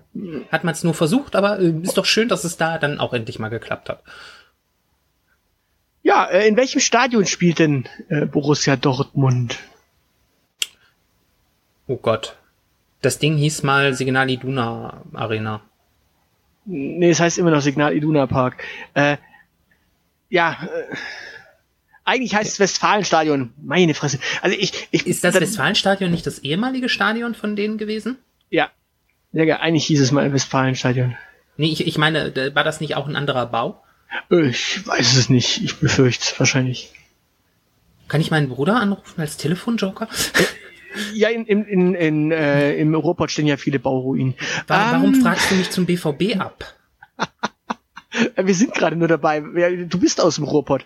hat 0.52 0.64
man 0.64 0.74
es 0.74 0.84
nur 0.84 0.94
versucht, 0.94 1.36
aber 1.36 1.60
äh, 1.60 1.70
ist 1.82 1.98
doch 1.98 2.06
schön, 2.06 2.30
dass 2.30 2.44
es 2.44 2.58
da 2.58 2.78
dann 2.78 3.00
auch 3.00 3.14
endlich 3.14 3.40
mal 3.40 3.50
geklappt 3.50 3.90
hat. 3.90 4.04
ja 6.04 6.26
äh, 6.26 6.48
in 6.48 6.58
welchem 6.58 6.80
Stadion 6.80 7.26
spielt 7.26 7.60
denn 7.60 7.88
äh, 8.10 8.26
Borussia 8.26 8.76
Dortmund? 8.76 9.60
Oh 11.88 11.98
Gott. 11.98 12.38
Das 13.02 13.20
Ding 13.20 13.38
hieß 13.38 13.64
mal 13.64 13.94
Signal 13.94 14.30
Iduna 14.30 15.04
Arena. 15.14 15.62
Nee, 16.66 17.12
es 17.12 17.20
heißt 17.20 17.38
immer 17.38 17.52
noch 17.52 17.62
Signal 17.62 17.96
Iduna 17.96 18.26
Park. 18.26 18.64
Äh, 18.96 19.18
ja, 20.30 20.58
äh, 20.64 20.96
eigentlich 22.06 22.34
heißt 22.36 22.52
es 22.54 22.60
Westfalenstadion. 22.60 23.54
Meine 23.62 23.94
Fresse. 23.94 24.20
Also 24.42 24.56
ich, 24.58 24.88
ich 24.92 25.06
Ist 25.08 25.24
das 25.24 25.34
dann- 25.34 25.42
Westfalenstadion 25.44 26.12
nicht 26.12 26.26
das 26.26 26.40
ehemalige 26.40 26.88
Stadion 26.90 27.36
von 27.36 27.56
denen 27.56 27.78
gewesen? 27.78 28.18
Ja. 28.50 28.70
Ja, 29.34 29.60
eigentlich 29.60 29.86
hieß 29.88 30.00
es 30.02 30.12
mal 30.12 30.32
Westfalenstadion. 30.32 31.18
Nee, 31.58 31.68
ich, 31.72 31.86
ich 31.86 31.98
meine, 31.98 32.34
war 32.56 32.64
das 32.64 32.80
nicht 32.80 32.96
auch 32.96 33.08
ein 33.08 33.16
anderer 33.16 33.48
Bau? 33.48 33.84
Äh, 34.32 34.48
Ich 34.50 34.86
weiß 34.88 35.16
es 35.18 35.30
nicht. 35.30 35.62
Ich 35.64 35.78
befürchte 35.80 36.24
es 36.24 36.40
wahrscheinlich. 36.40 36.94
Kann 38.08 38.22
ich 38.22 38.30
meinen 38.32 38.50
Bruder 38.50 38.76
anrufen 38.78 39.20
als 39.20 39.38
Telefonjoker? 39.38 40.08
Ja, 41.14 41.28
in, 41.28 41.46
in, 41.46 41.66
in, 41.66 41.94
in, 41.94 42.32
äh, 42.32 42.74
im 42.78 42.96
Ruhrpott 42.96 43.30
stehen 43.30 43.48
ja 43.48 43.58
viele 43.58 43.80
Bauruinen. 43.80 44.34
Wa- 44.68 44.94
Warum 44.94 45.14
Ähm, 45.16 45.22
fragst 45.22 45.52
du 45.52 45.56
mich 45.56 45.70
zum 45.70 45.86
BVB 45.86 46.38
ab? 46.40 46.74
Wir 48.42 48.56
sind 48.56 48.74
gerade 48.74 48.96
nur 48.96 49.10
dabei. 49.10 49.42
Du 49.42 50.00
bist 50.00 50.22
aus 50.22 50.36
dem 50.36 50.46
Ruhrpott. 50.46 50.86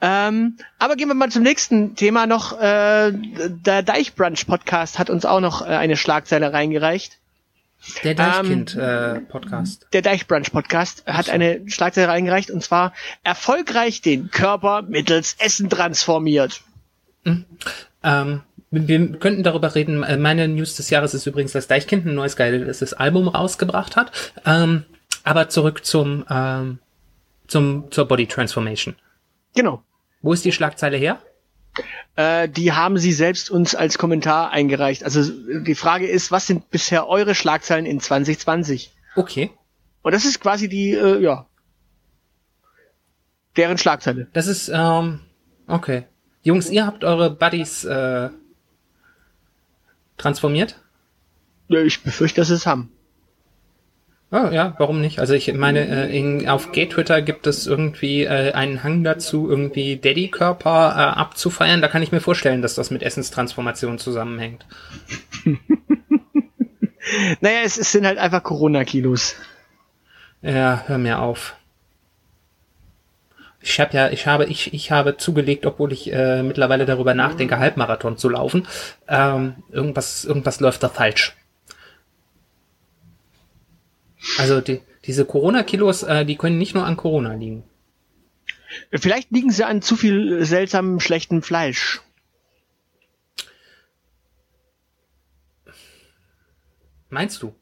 Ähm, 0.00 0.56
aber 0.78 0.96
gehen 0.96 1.08
wir 1.08 1.14
mal 1.14 1.30
zum 1.30 1.42
nächsten 1.42 1.96
Thema 1.96 2.26
noch. 2.26 2.58
Äh, 2.60 3.12
der 3.12 3.82
Deichbrunch 3.82 4.46
Podcast 4.46 4.98
hat 4.98 5.10
uns 5.10 5.24
auch 5.24 5.40
noch 5.40 5.62
äh, 5.62 5.66
eine 5.70 5.96
Schlagzeile 5.96 6.52
reingereicht. 6.52 7.18
Der 8.04 8.14
Deichkind-Podcast. 8.14 9.86
Der 9.92 10.02
Deichbrunch 10.02 10.52
Podcast 10.52 11.04
hat 11.06 11.30
eine 11.30 11.62
Schlagzeile 11.68 12.08
reingereicht 12.08 12.50
und 12.50 12.62
zwar 12.62 12.92
erfolgreich 13.22 14.02
den 14.02 14.30
Körper 14.30 14.82
mittels 14.82 15.36
Essen 15.38 15.70
transformiert. 15.70 16.60
Ähm, 18.02 18.42
wir 18.70 19.12
könnten 19.18 19.42
darüber 19.42 19.74
reden. 19.74 20.02
Äh, 20.02 20.16
Meine 20.16 20.48
News 20.48 20.76
des 20.76 20.90
Jahres 20.90 21.14
ist 21.14 21.26
übrigens, 21.26 21.52
dass 21.52 21.68
Deichkind 21.68 22.06
ein 22.06 22.14
neues 22.14 22.36
geiles 22.36 22.92
Album 22.92 23.28
rausgebracht 23.28 23.96
hat. 23.96 24.12
Ähm, 24.44 24.84
aber 25.24 25.48
zurück 25.48 25.84
zum, 25.84 26.24
ähm, 26.30 26.78
zum, 27.46 27.90
zur 27.90 28.06
Body 28.06 28.26
Transformation. 28.26 28.96
Genau. 29.54 29.82
Wo 30.20 30.32
ist 30.32 30.44
die 30.44 30.52
Schlagzeile 30.52 30.96
her? 30.96 31.22
Äh, 32.16 32.48
die 32.48 32.72
haben 32.72 32.98
sie 32.98 33.12
selbst 33.12 33.50
uns 33.50 33.74
als 33.74 33.98
Kommentar 33.98 34.50
eingereicht. 34.50 35.04
Also 35.04 35.22
die 35.60 35.74
Frage 35.74 36.06
ist, 36.06 36.32
was 36.32 36.46
sind 36.46 36.70
bisher 36.70 37.06
eure 37.08 37.34
Schlagzeilen 37.34 37.86
in 37.86 38.00
2020? 38.00 38.92
Okay. 39.14 39.50
Und 40.02 40.12
das 40.12 40.24
ist 40.24 40.40
quasi 40.40 40.68
die, 40.68 40.92
äh, 40.92 41.20
ja, 41.20 41.46
deren 43.56 43.78
Schlagzeile. 43.78 44.28
Das 44.32 44.46
ist, 44.46 44.70
ähm, 44.72 45.20
okay. 45.66 46.04
Jungs, 46.42 46.70
ihr 46.70 46.86
habt 46.86 47.04
eure 47.04 47.30
Buddies 47.30 47.84
äh, 47.84 48.30
transformiert? 50.16 50.80
Ja, 51.68 51.80
ich 51.80 52.02
befürchte, 52.02 52.40
dass 52.40 52.48
sie 52.48 52.54
es 52.54 52.66
haben. 52.66 52.90
Oh, 54.30 54.48
ja, 54.52 54.74
warum 54.78 55.00
nicht? 55.00 55.20
Also 55.20 55.32
ich 55.32 55.52
meine, 55.54 55.88
äh, 55.88 56.16
in, 56.18 56.48
auf 56.48 56.72
Gay-Twitter 56.72 57.22
gibt 57.22 57.46
es 57.46 57.66
irgendwie 57.66 58.24
äh, 58.24 58.52
einen 58.52 58.82
Hang 58.82 59.02
dazu, 59.02 59.48
irgendwie 59.48 59.96
Daddy-Körper 59.96 60.92
äh, 60.96 61.18
abzufeiern. 61.18 61.80
Da 61.80 61.88
kann 61.88 62.02
ich 62.02 62.12
mir 62.12 62.20
vorstellen, 62.20 62.60
dass 62.60 62.74
das 62.74 62.90
mit 62.90 63.02
Essenstransformation 63.02 63.98
zusammenhängt. 63.98 64.66
Naja, 67.40 67.60
es, 67.64 67.78
es 67.78 67.92
sind 67.92 68.06
halt 68.06 68.18
einfach 68.18 68.42
Corona-Kilos. 68.42 69.36
Ja, 70.42 70.84
hör 70.86 70.98
mir 70.98 71.20
auf. 71.20 71.56
Ich 73.60 73.80
habe 73.80 73.96
ja, 73.96 74.10
ich 74.10 74.26
habe, 74.26 74.44
ich, 74.44 74.72
ich 74.72 74.90
habe 74.92 75.16
zugelegt, 75.16 75.66
obwohl 75.66 75.92
ich 75.92 76.12
äh, 76.12 76.42
mittlerweile 76.42 76.86
darüber 76.86 77.14
nachdenke, 77.14 77.58
Halbmarathon 77.58 78.16
zu 78.16 78.28
laufen. 78.28 78.68
Ähm, 79.08 79.56
irgendwas, 79.70 80.24
irgendwas 80.24 80.60
läuft 80.60 80.82
da 80.82 80.88
falsch. 80.88 81.36
Also 84.36 84.60
die, 84.60 84.80
diese 85.04 85.24
Corona-Kilos, 85.24 86.02
äh, 86.02 86.24
die 86.24 86.36
können 86.36 86.58
nicht 86.58 86.74
nur 86.74 86.84
an 86.84 86.96
Corona 86.96 87.34
liegen. 87.34 87.64
Vielleicht 88.92 89.30
liegen 89.30 89.50
sie 89.50 89.64
an 89.64 89.82
zu 89.82 89.96
viel 89.96 90.44
seltsamem, 90.44 91.00
schlechtem 91.00 91.42
Fleisch. 91.42 92.02
Meinst 97.10 97.42
du? 97.42 97.54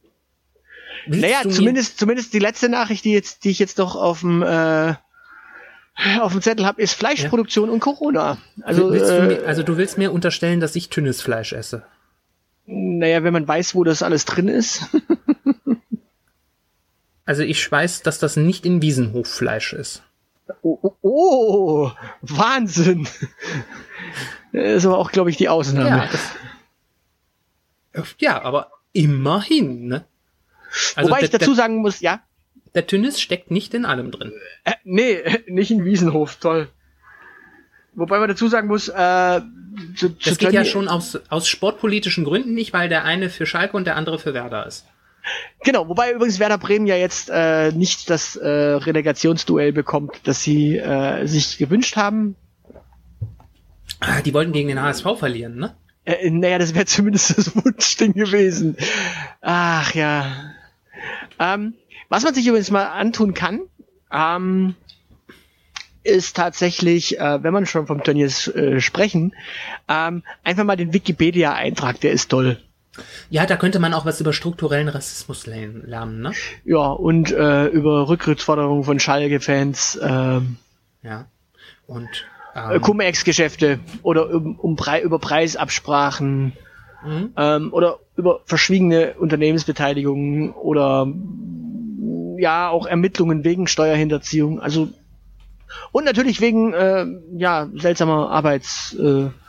Willst 1.06 1.22
Naja, 1.22 1.42
du 1.44 1.50
zumindest, 1.50 1.98
zumindest 1.98 2.34
die 2.34 2.40
letzte 2.40 2.68
Nachricht, 2.68 3.04
die 3.04 3.12
jetzt, 3.12 3.44
die 3.44 3.50
ich 3.50 3.60
jetzt 3.60 3.78
doch 3.78 3.94
auf 3.94 4.20
dem, 4.20 4.42
äh, 4.42 4.94
auf 6.18 6.32
dem 6.32 6.42
Zettel 6.42 6.66
habe, 6.66 6.82
ist 6.82 6.94
Fleischproduktion 6.94 7.70
und 7.70 7.78
Corona. 7.78 8.38
Also, 8.62 8.90
willst 8.90 9.08
du 9.08 9.18
äh, 9.18 9.26
mir, 9.26 9.46
also 9.46 9.62
du 9.62 9.76
willst 9.76 9.98
mir 9.98 10.12
unterstellen, 10.12 10.58
dass 10.58 10.74
ich 10.74 10.90
dünnes 10.90 11.22
Fleisch 11.22 11.52
esse. 11.52 11.84
naja, 12.66 13.22
wenn 13.22 13.32
man 13.32 13.46
weiß, 13.46 13.76
wo 13.76 13.84
das 13.84 14.02
alles 14.02 14.24
drin 14.24 14.48
ist. 14.48 14.84
Also 17.26 17.42
ich 17.42 17.70
weiß, 17.70 18.02
dass 18.02 18.18
das 18.18 18.36
nicht 18.36 18.64
in 18.64 18.80
Wiesenhoffleisch 18.80 19.72
ist. 19.72 20.02
Oh, 20.62 20.78
oh, 20.80 20.94
oh 21.02 21.90
Wahnsinn. 22.22 23.08
Das 24.52 24.76
ist 24.76 24.86
aber 24.86 24.98
auch, 24.98 25.10
glaube 25.10 25.28
ich, 25.30 25.36
die 25.36 25.48
Ausnahme. 25.48 26.08
Ja, 27.94 28.04
ja, 28.18 28.42
aber 28.42 28.70
immerhin, 28.92 29.88
ne? 29.88 30.04
Also 30.94 31.10
Wobei 31.10 31.22
ich 31.22 31.30
dazu 31.30 31.54
sagen 31.54 31.76
muss, 31.76 32.00
ja, 32.00 32.20
der 32.74 32.86
Tünnis 32.86 33.20
steckt 33.20 33.50
nicht 33.50 33.74
in 33.74 33.84
allem 33.84 34.10
drin. 34.10 34.32
äh, 34.64 34.74
nee, 34.84 35.18
nicht 35.48 35.70
in 35.70 35.84
Wiesenhof, 35.84 36.36
toll. 36.36 36.68
Wobei 37.94 38.18
man 38.18 38.28
dazu 38.28 38.48
sagen 38.48 38.68
muss, 38.68 38.88
äh, 38.88 39.40
zu, 39.96 40.10
zu 40.10 40.30
Das 40.30 40.38
geht 40.38 40.52
ja 40.52 40.64
schon 40.64 40.86
aus, 40.86 41.18
aus 41.28 41.48
sportpolitischen 41.48 42.24
Gründen 42.24 42.54
nicht, 42.54 42.72
weil 42.72 42.88
der 42.88 43.04
eine 43.04 43.30
für 43.30 43.46
Schalke 43.46 43.76
und 43.76 43.86
der 43.86 43.96
andere 43.96 44.18
für 44.18 44.34
Werder 44.34 44.66
ist. 44.66 44.86
Genau, 45.64 45.88
wobei 45.88 46.12
übrigens 46.12 46.38
Werder 46.38 46.58
Bremen 46.58 46.86
ja 46.86 46.96
jetzt 46.96 47.30
äh, 47.32 47.72
nicht 47.72 48.10
das 48.10 48.36
äh, 48.36 48.48
Relegationsduell 48.48 49.72
bekommt, 49.72 50.20
das 50.24 50.42
sie 50.42 50.76
äh, 50.76 51.26
sich 51.26 51.58
gewünscht 51.58 51.96
haben. 51.96 52.36
Ah, 54.00 54.20
Die 54.20 54.34
wollten 54.34 54.52
gegen 54.52 54.68
den 54.68 54.80
HSV 54.80 55.18
verlieren, 55.18 55.56
ne? 55.56 55.74
Äh, 56.04 56.30
naja, 56.30 56.58
das 56.58 56.74
wäre 56.74 56.86
zumindest 56.86 57.36
das 57.36 57.56
Wunschding 57.56 58.12
gewesen. 58.12 58.76
Ach 59.40 59.92
ja. 59.94 60.52
Ähm, 61.38 61.74
was 62.08 62.22
man 62.22 62.34
sich 62.34 62.46
übrigens 62.46 62.70
mal 62.70 62.84
antun 62.86 63.34
kann, 63.34 63.62
ähm, 64.12 64.76
ist 66.04 66.36
tatsächlich, 66.36 67.18
äh, 67.18 67.42
wenn 67.42 67.52
man 67.52 67.66
schon 67.66 67.86
vom 67.86 68.02
Turniers 68.02 68.46
äh, 68.48 68.80
sprechen, 68.80 69.34
ähm, 69.88 70.22
einfach 70.44 70.64
mal 70.64 70.76
den 70.76 70.92
Wikipedia-Eintrag, 70.92 72.00
der 72.00 72.12
ist 72.12 72.28
toll. 72.28 72.62
Ja, 73.30 73.46
da 73.46 73.56
könnte 73.56 73.78
man 73.78 73.94
auch 73.94 74.06
was 74.06 74.20
über 74.20 74.32
strukturellen 74.32 74.88
Rassismus 74.88 75.46
lernen, 75.46 76.20
ne? 76.20 76.32
Ja, 76.64 76.90
und 76.90 77.30
äh, 77.30 77.66
über 77.66 78.08
Rücktrittsforderungen 78.08 78.84
von 78.84 79.00
Schalke-Fans, 79.00 79.98
ähm, 80.02 80.56
Ja. 81.02 81.26
Und 81.86 82.08
äh, 82.54 82.76
ähm, 82.76 82.80
Cum-Ex-Geschäfte 82.80 83.78
oder 84.02 84.30
um, 84.30 84.56
um 84.58 84.76
über 85.02 85.18
Preisabsprachen 85.18 86.52
mhm. 87.04 87.30
ähm, 87.36 87.72
oder 87.72 87.98
über 88.16 88.40
verschwiegene 88.44 89.14
Unternehmensbeteiligungen 89.14 90.52
oder 90.52 91.06
ja 92.38 92.68
auch 92.70 92.86
Ermittlungen 92.86 93.44
wegen 93.44 93.66
Steuerhinterziehung. 93.66 94.60
Also 94.60 94.88
und 95.92 96.04
natürlich 96.04 96.40
wegen 96.40 96.72
äh, 96.72 97.06
ja 97.36 97.68
seltsamer 97.74 98.30
Arbeitsbedingungen 98.30 99.28
äh, 99.28 99.45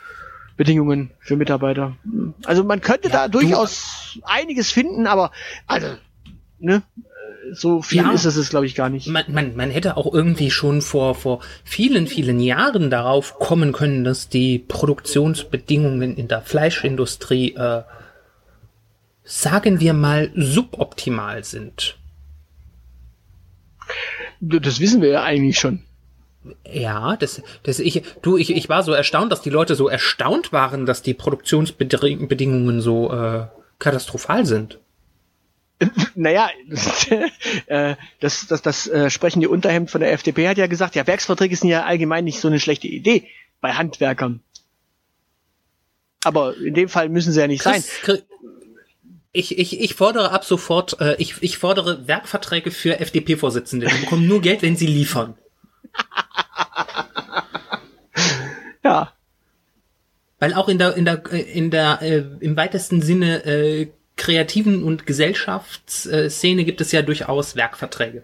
Bedingungen 0.58 1.12
für 1.20 1.38
Mitarbeiter. 1.38 1.96
Also 2.46 2.64
man 2.64 2.82
könnte 2.82 3.10
Ja, 3.10 3.14
da 3.14 3.28
durchaus 3.28 4.20
einiges 4.24 4.72
finden, 4.72 5.08
aber 5.08 5.32
also 5.68 5.88
ne 6.60 6.82
so 7.54 7.82
viel 7.82 8.00
Ja. 8.02 8.12
ist 8.12 8.26
es 8.26 8.36
es 8.36 8.50
glaube 8.50 8.66
ich 8.66 8.76
gar 8.76 8.90
nicht. 8.90 9.08
man, 9.08 9.24
man, 9.30 9.56
man 9.56 9.70
hätte 9.72 9.96
auch 9.96 10.12
irgendwie 10.14 10.52
schon 10.52 10.82
vor, 10.82 11.16
vor 11.16 11.40
vielen, 11.64 12.08
vielen 12.08 12.40
Jahren 12.42 12.90
darauf 12.90 13.36
kommen 13.40 13.72
können, 13.72 14.04
dass 14.04 14.28
die 14.28 14.60
Produktionsbedingungen 14.60 16.18
in 16.18 16.28
der 16.28 16.42
Fleischindustrie, 16.42 17.54
äh, 17.56 17.84
sagen 19.24 19.80
wir 19.80 19.94
mal, 19.94 20.32
suboptimal 20.36 21.44
sind. 21.46 21.98
Das 24.42 24.80
wissen 24.80 25.02
wir 25.02 25.10
ja 25.10 25.24
eigentlich 25.24 25.58
schon. 25.58 25.84
Ja, 26.72 27.16
das, 27.18 27.42
das 27.64 27.80
ich, 27.80 28.04
du, 28.22 28.38
ich, 28.38 28.56
ich 28.56 28.70
war 28.70 28.84
so 28.84 28.92
erstaunt, 28.92 29.32
dass 29.32 29.42
die 29.42 29.50
Leute 29.50 29.76
so 29.76 29.88
erstaunt 29.88 30.52
waren, 30.52 30.86
dass 30.86 31.02
die 31.02 31.14
Produktionsbedingungen 31.14 32.82
so 32.82 33.12
äh, 33.12 33.48
katastrophal 33.80 34.46
sind. 34.46 34.80
Naja, 36.16 36.50
äh, 37.68 37.96
das, 38.20 38.48
das, 38.48 38.62
das 38.64 38.88
äh, 38.88 39.12
sprechende 39.12 39.50
Unterhemd 39.50 39.92
von 39.92 40.02
der 40.02 40.12
FDP 40.12 40.48
hat 40.48 40.58
ja 40.58 40.66
gesagt, 40.66 40.96
ja, 40.96 41.06
Werksverträge 41.06 41.56
sind 41.56 41.70
ja 41.70 41.84
allgemein 41.84 42.26
nicht 42.26 42.40
so 42.40 42.48
eine 42.48 42.60
schlechte 42.60 42.88
Idee 42.88 43.28
bei 43.62 43.74
Handwerkern. 43.74 44.42
Aber 46.24 46.58
in 46.58 46.74
dem 46.74 46.90
Fall 46.90 47.10
müssen 47.10 47.32
sie 47.32 47.40
ja 47.40 47.48
nicht 47.48 47.62
Chris, 47.62 47.88
sein. 48.06 48.20
Ich, 49.32 49.58
ich, 49.58 49.80
ich 49.80 49.94
fordere 49.94 50.32
ab 50.32 50.46
sofort, 50.46 51.00
äh, 51.00 51.16
ich, 51.20 51.36
ich 51.42 51.60
fordere 51.60 52.08
Werkverträge 52.08 52.72
für 52.72 53.00
FDP-Vorsitzende. 53.00 53.86
Die 53.88 54.02
bekommen 54.02 54.28
nur 54.28 54.42
Geld, 54.42 54.64
wenn 54.64 54.76
sie 54.76 54.88
liefern. 54.88 55.36
Ja. 58.84 59.14
Weil 60.40 60.54
auch 60.54 60.70
in 60.70 60.78
der, 60.78 60.96
in 60.96 61.06
der, 61.06 61.26
in 61.32 61.72
der, 61.72 62.02
äh, 62.02 62.24
im 62.40 62.56
weitesten 62.56 63.02
Sinne 63.02 63.46
äh, 63.46 63.92
kreativen 64.16 64.84
und 64.84 65.06
Gesellschaftsszene 65.06 66.66
gibt 66.66 66.82
es 66.82 66.92
ja 66.92 67.02
durchaus 67.02 67.56
Werkverträge. 67.56 68.24